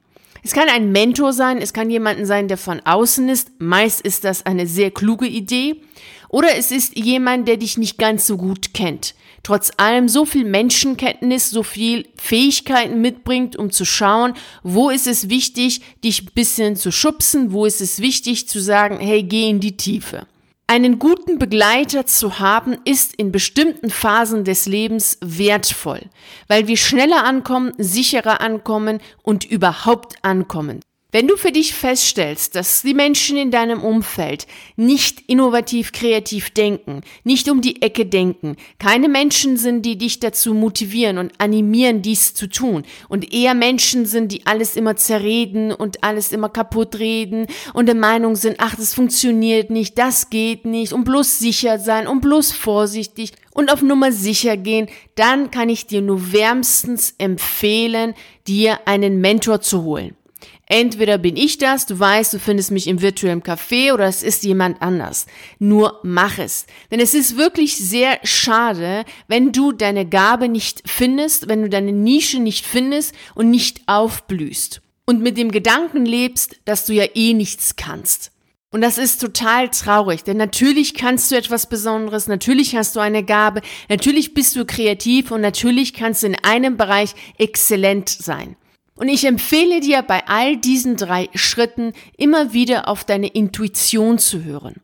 Es 0.44 0.54
kann 0.54 0.70
ein 0.70 0.92
Mentor 0.92 1.34
sein, 1.34 1.58
es 1.58 1.74
kann 1.74 1.90
jemanden 1.90 2.26
sein, 2.26 2.48
der 2.48 2.58
von 2.58 2.80
außen 2.80 3.28
ist. 3.30 3.52
Meist 3.60 4.02
ist 4.02 4.24
das 4.24 4.46
eine 4.46 4.68
sehr 4.68 4.92
kluge 4.92 5.28
Idee. 5.28 5.82
Oder 6.30 6.56
es 6.56 6.72
ist 6.72 6.96
jemand, 6.96 7.48
der 7.48 7.58
dich 7.58 7.78
nicht 7.78 7.98
ganz 7.98 8.26
so 8.26 8.38
gut 8.38 8.74
kennt. 8.74 9.16
Trotz 9.44 9.72
allem 9.78 10.08
so 10.08 10.26
viel 10.26 10.46
Menschenkenntnis, 10.46 11.50
so 11.50 11.64
viel 11.64 12.08
Fähigkeiten 12.16 13.02
mitbringt, 13.02 13.56
um 13.56 13.72
zu 13.72 13.86
schauen, 13.86 14.34
wo 14.64 14.90
ist 14.90 15.08
es 15.08 15.30
wichtig, 15.30 15.82
dich 16.04 16.24
ein 16.24 16.32
bisschen 16.36 16.76
zu 16.76 16.92
schubsen, 16.92 17.52
wo 17.52 17.66
ist 17.66 17.82
es 17.82 18.00
wichtig 18.00 18.48
zu 18.48 18.60
sagen, 18.60 19.00
hey, 19.00 19.24
geh 19.24 19.50
in 19.50 19.60
die 19.60 19.78
Tiefe. 19.78 20.28
Einen 20.70 21.00
guten 21.00 21.40
Begleiter 21.40 22.06
zu 22.06 22.38
haben, 22.38 22.78
ist 22.86 23.16
in 23.16 23.32
bestimmten 23.32 23.90
Phasen 23.90 24.44
des 24.44 24.68
Lebens 24.68 25.18
wertvoll, 25.20 26.02
weil 26.48 26.68
wir 26.68 26.78
schneller 26.78 27.24
ankommen, 27.24 27.74
sicherer 27.80 28.40
ankommen 28.40 29.00
und 29.24 29.46
überhaupt 29.46 30.18
ankommen. 30.22 30.82
Wenn 31.12 31.28
du 31.28 31.38
für 31.38 31.52
dich 31.52 31.74
feststellst, 31.74 32.54
dass 32.54 32.84
die 32.84 32.94
Menschen 32.94 33.36
in 33.36 33.50
deinem 33.50 33.82
Umfeld 33.82 34.46
nicht 34.76 35.24
innovativ 35.26 35.92
kreativ 35.92 36.52
denken, 36.52 37.02
nicht 37.24 37.50
um 37.50 37.62
die 37.62 37.82
Ecke 37.82 38.06
denken, 38.06 38.58
keine 38.78 39.10
Menschen 39.10 39.58
sind, 39.58 39.88
die 39.88 39.98
dich 39.98 40.20
dazu 40.20 40.54
motivieren 40.54 41.18
und 41.18 41.32
animieren, 41.40 42.04
dies 42.04 42.36
zu 42.36 42.48
tun, 42.48 42.84
und 43.08 43.34
eher 43.34 43.56
Menschen 43.56 44.06
sind, 44.06 44.32
die 44.32 44.46
alles 44.46 44.76
immer 44.76 44.98
zerreden 44.98 45.72
und 45.72 46.04
alles 46.04 46.32
immer 46.32 46.50
kaputt 46.50 47.00
reden 47.00 47.48
und 47.74 47.88
der 47.88 47.96
Meinung 47.96 48.36
sind, 48.36 48.58
ach, 48.60 48.76
das 48.76 48.94
funktioniert 48.94 49.72
nicht, 49.72 49.98
das 49.98 50.30
geht 50.30 50.66
nicht, 50.66 50.94
und 50.94 51.06
bloß 51.06 51.40
sicher 51.40 51.80
sein 51.80 52.06
und 52.06 52.22
bloß 52.22 52.52
vorsichtig 52.52 53.32
und 53.52 53.74
auf 53.74 53.82
Nummer 53.82 54.12
sicher 54.12 54.58
gehen, 54.58 54.88
dann 55.16 55.50
kann 55.50 55.70
ich 55.70 55.88
dir 55.88 56.04
nur 56.04 56.32
wärmstens 56.34 57.16
empfehlen, 57.18 58.14
dir 58.46 58.88
einen 58.88 59.22
Mentor 59.22 59.62
zu 59.62 59.82
holen. 59.82 60.19
Entweder 60.72 61.18
bin 61.18 61.36
ich 61.36 61.58
das, 61.58 61.88
du 61.88 61.98
weißt, 61.98 62.32
du 62.36 62.40
findest 62.40 62.70
mich 62.70 62.86
im 62.86 63.02
virtuellen 63.02 63.42
Café 63.42 63.92
oder 63.92 64.06
es 64.06 64.22
ist 64.22 64.44
jemand 64.44 64.84
anders. 64.84 65.26
Nur 65.58 66.00
mach 66.04 66.38
es. 66.38 66.68
Denn 66.92 67.00
es 67.00 67.16
ist 67.16 67.38
wirklich 67.38 67.76
sehr 67.76 68.20
schade, 68.24 69.04
wenn 69.28 69.52
du 69.52 69.72
deine 69.72 70.08
Gabe 70.08 70.48
nicht 70.48 70.84
findest, 70.88 71.50
wenn 71.50 71.64
du 71.64 71.70
deine 71.70 71.92
Nische 71.92 72.40
nicht 72.40 72.68
findest 72.68 73.16
und 73.34 73.50
nicht 73.50 73.82
aufblühst. 73.88 74.82
Und 75.06 75.24
mit 75.24 75.40
dem 75.40 75.50
Gedanken 75.50 76.06
lebst, 76.06 76.60
dass 76.66 76.86
du 76.86 76.94
ja 76.94 77.06
eh 77.16 77.34
nichts 77.34 77.76
kannst. 77.76 78.32
Und 78.70 78.82
das 78.82 79.00
ist 79.00 79.20
total 79.20 79.70
traurig, 79.70 80.24
denn 80.24 80.38
natürlich 80.38 80.94
kannst 80.94 81.32
du 81.32 81.36
etwas 81.36 81.68
Besonderes, 81.68 82.28
natürlich 82.28 82.76
hast 82.76 82.96
du 82.96 83.00
eine 83.00 83.24
Gabe, 83.24 83.62
natürlich 83.90 84.36
bist 84.36 84.56
du 84.56 84.64
kreativ 84.64 85.32
und 85.32 85.42
natürlich 85.42 85.96
kannst 85.96 86.22
du 86.22 86.28
in 86.28 86.36
einem 86.36 86.78
Bereich 86.78 87.16
exzellent 87.40 88.10
sein. 88.10 88.56
Und 89.00 89.08
ich 89.08 89.24
empfehle 89.24 89.80
dir 89.80 90.02
bei 90.02 90.28
all 90.28 90.58
diesen 90.58 90.98
drei 90.98 91.30
Schritten 91.34 91.94
immer 92.18 92.52
wieder 92.52 92.90
auf 92.90 93.06
deine 93.06 93.28
Intuition 93.28 94.20
zu 94.20 94.44
hören. 94.44 94.76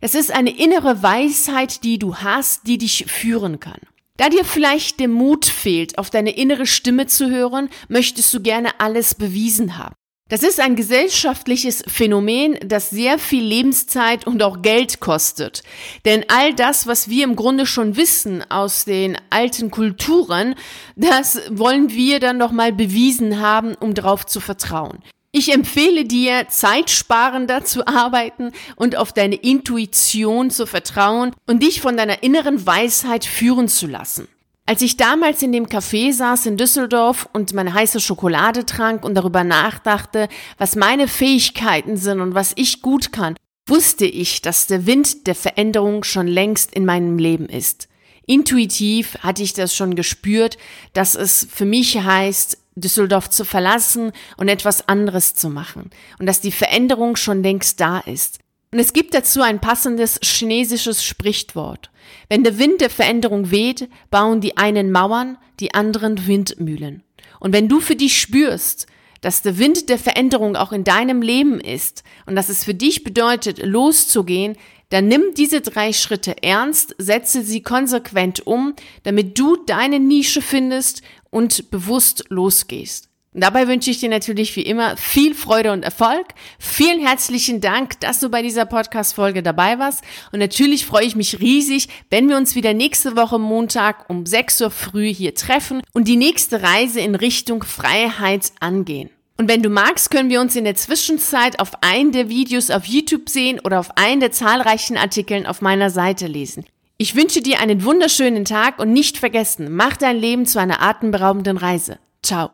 Das 0.00 0.14
ist 0.14 0.32
eine 0.32 0.58
innere 0.58 1.02
Weisheit, 1.02 1.84
die 1.84 1.98
du 1.98 2.16
hast, 2.16 2.66
die 2.66 2.78
dich 2.78 3.04
führen 3.08 3.60
kann. 3.60 3.80
Da 4.16 4.30
dir 4.30 4.46
vielleicht 4.46 4.98
der 4.98 5.08
Mut 5.08 5.44
fehlt, 5.44 5.98
auf 5.98 6.08
deine 6.08 6.30
innere 6.30 6.64
Stimme 6.64 7.06
zu 7.06 7.28
hören, 7.28 7.68
möchtest 7.88 8.32
du 8.32 8.40
gerne 8.40 8.80
alles 8.80 9.14
bewiesen 9.14 9.76
haben. 9.76 9.94
Das 10.30 10.44
ist 10.44 10.60
ein 10.60 10.76
gesellschaftliches 10.76 11.82
Phänomen, 11.88 12.56
das 12.64 12.88
sehr 12.88 13.18
viel 13.18 13.42
Lebenszeit 13.42 14.28
und 14.28 14.44
auch 14.44 14.62
Geld 14.62 15.00
kostet. 15.00 15.64
Denn 16.04 16.24
all 16.28 16.54
das, 16.54 16.86
was 16.86 17.08
wir 17.08 17.24
im 17.24 17.34
Grunde 17.34 17.66
schon 17.66 17.96
wissen 17.96 18.48
aus 18.48 18.84
den 18.84 19.18
alten 19.30 19.72
Kulturen, 19.72 20.54
das 20.94 21.40
wollen 21.50 21.90
wir 21.90 22.20
dann 22.20 22.38
noch 22.38 22.52
mal 22.52 22.72
bewiesen 22.72 23.40
haben, 23.40 23.74
um 23.74 23.92
darauf 23.92 24.24
zu 24.24 24.38
vertrauen. 24.38 25.02
Ich 25.32 25.52
empfehle 25.52 26.04
dir, 26.04 26.46
zeitsparender 26.48 27.64
zu 27.64 27.88
arbeiten 27.88 28.52
und 28.76 28.94
auf 28.94 29.12
deine 29.12 29.34
Intuition 29.34 30.50
zu 30.50 30.64
vertrauen 30.64 31.32
und 31.48 31.64
dich 31.64 31.80
von 31.80 31.96
deiner 31.96 32.22
inneren 32.22 32.64
Weisheit 32.64 33.24
führen 33.24 33.66
zu 33.66 33.88
lassen. 33.88 34.28
Als 34.70 34.82
ich 34.82 34.96
damals 34.96 35.42
in 35.42 35.50
dem 35.50 35.66
Café 35.66 36.12
saß 36.12 36.46
in 36.46 36.56
Düsseldorf 36.56 37.28
und 37.32 37.52
meine 37.54 37.74
heiße 37.74 37.98
Schokolade 37.98 38.64
trank 38.64 39.04
und 39.04 39.16
darüber 39.16 39.42
nachdachte, 39.42 40.28
was 40.58 40.76
meine 40.76 41.08
Fähigkeiten 41.08 41.96
sind 41.96 42.20
und 42.20 42.36
was 42.36 42.52
ich 42.54 42.80
gut 42.80 43.10
kann, 43.10 43.34
wusste 43.66 44.04
ich, 44.04 44.42
dass 44.42 44.68
der 44.68 44.86
Wind 44.86 45.26
der 45.26 45.34
Veränderung 45.34 46.04
schon 46.04 46.28
längst 46.28 46.72
in 46.72 46.84
meinem 46.84 47.18
Leben 47.18 47.46
ist. 47.46 47.88
Intuitiv 48.28 49.18
hatte 49.22 49.42
ich 49.42 49.54
das 49.54 49.74
schon 49.74 49.96
gespürt, 49.96 50.56
dass 50.92 51.16
es 51.16 51.48
für 51.50 51.64
mich 51.64 51.98
heißt, 51.98 52.56
Düsseldorf 52.76 53.28
zu 53.28 53.44
verlassen 53.44 54.12
und 54.36 54.46
etwas 54.46 54.88
anderes 54.88 55.34
zu 55.34 55.50
machen 55.50 55.90
und 56.20 56.26
dass 56.26 56.40
die 56.40 56.52
Veränderung 56.52 57.16
schon 57.16 57.42
längst 57.42 57.80
da 57.80 57.98
ist. 57.98 58.38
Und 58.72 58.78
es 58.78 58.92
gibt 58.92 59.14
dazu 59.14 59.42
ein 59.42 59.60
passendes 59.60 60.20
chinesisches 60.22 61.02
Sprichwort. 61.02 61.90
Wenn 62.28 62.44
der 62.44 62.58
Wind 62.58 62.80
der 62.80 62.90
Veränderung 62.90 63.50
weht, 63.50 63.88
bauen 64.10 64.40
die 64.40 64.56
einen 64.56 64.92
Mauern, 64.92 65.38
die 65.58 65.74
anderen 65.74 66.28
Windmühlen. 66.28 67.02
Und 67.40 67.52
wenn 67.52 67.68
du 67.68 67.80
für 67.80 67.96
dich 67.96 68.20
spürst, 68.20 68.86
dass 69.22 69.42
der 69.42 69.58
Wind 69.58 69.88
der 69.88 69.98
Veränderung 69.98 70.54
auch 70.54 70.72
in 70.72 70.84
deinem 70.84 71.20
Leben 71.20 71.60
ist 71.60 72.04
und 72.26 72.36
dass 72.36 72.48
es 72.48 72.64
für 72.64 72.74
dich 72.74 73.02
bedeutet, 73.02 73.58
loszugehen, 73.58 74.56
dann 74.88 75.08
nimm 75.08 75.34
diese 75.36 75.60
drei 75.60 75.92
Schritte 75.92 76.42
ernst, 76.42 76.94
setze 76.98 77.42
sie 77.42 77.62
konsequent 77.62 78.46
um, 78.46 78.74
damit 79.02 79.38
du 79.38 79.56
deine 79.56 79.98
Nische 80.00 80.42
findest 80.42 81.02
und 81.30 81.70
bewusst 81.70 82.24
losgehst. 82.28 83.09
Dabei 83.32 83.68
wünsche 83.68 83.92
ich 83.92 84.00
dir 84.00 84.08
natürlich 84.08 84.56
wie 84.56 84.62
immer 84.62 84.96
viel 84.96 85.36
Freude 85.36 85.70
und 85.70 85.84
Erfolg. 85.84 86.26
Vielen 86.58 87.00
herzlichen 87.00 87.60
Dank, 87.60 88.00
dass 88.00 88.18
du 88.18 88.28
bei 88.28 88.42
dieser 88.42 88.66
Podcast-Folge 88.66 89.44
dabei 89.44 89.78
warst. 89.78 90.02
Und 90.32 90.40
natürlich 90.40 90.84
freue 90.84 91.04
ich 91.04 91.14
mich 91.14 91.38
riesig, 91.38 91.88
wenn 92.10 92.28
wir 92.28 92.36
uns 92.36 92.56
wieder 92.56 92.74
nächste 92.74 93.14
Woche 93.14 93.38
Montag 93.38 94.10
um 94.10 94.26
6 94.26 94.62
Uhr 94.62 94.70
früh 94.72 95.14
hier 95.14 95.36
treffen 95.36 95.80
und 95.92 96.08
die 96.08 96.16
nächste 96.16 96.60
Reise 96.60 96.98
in 96.98 97.14
Richtung 97.14 97.62
Freiheit 97.62 98.50
angehen. 98.58 99.10
Und 99.36 99.48
wenn 99.48 99.62
du 99.62 99.70
magst, 99.70 100.10
können 100.10 100.28
wir 100.28 100.40
uns 100.40 100.56
in 100.56 100.64
der 100.64 100.74
Zwischenzeit 100.74 101.60
auf 101.60 101.70
einen 101.82 102.10
der 102.10 102.28
Videos 102.28 102.68
auf 102.68 102.84
YouTube 102.84 103.28
sehen 103.28 103.60
oder 103.60 103.78
auf 103.78 103.96
einen 103.96 104.20
der 104.20 104.32
zahlreichen 104.32 104.96
Artikeln 104.96 105.46
auf 105.46 105.62
meiner 105.62 105.90
Seite 105.90 106.26
lesen. 106.26 106.64
Ich 106.98 107.14
wünsche 107.14 107.42
dir 107.42 107.60
einen 107.60 107.84
wunderschönen 107.84 108.44
Tag 108.44 108.80
und 108.80 108.92
nicht 108.92 109.18
vergessen, 109.18 109.68
mach 109.70 109.96
dein 109.96 110.18
Leben 110.18 110.46
zu 110.46 110.60
einer 110.60 110.82
atemberaubenden 110.82 111.56
Reise. 111.56 112.00
Ciao. 112.22 112.48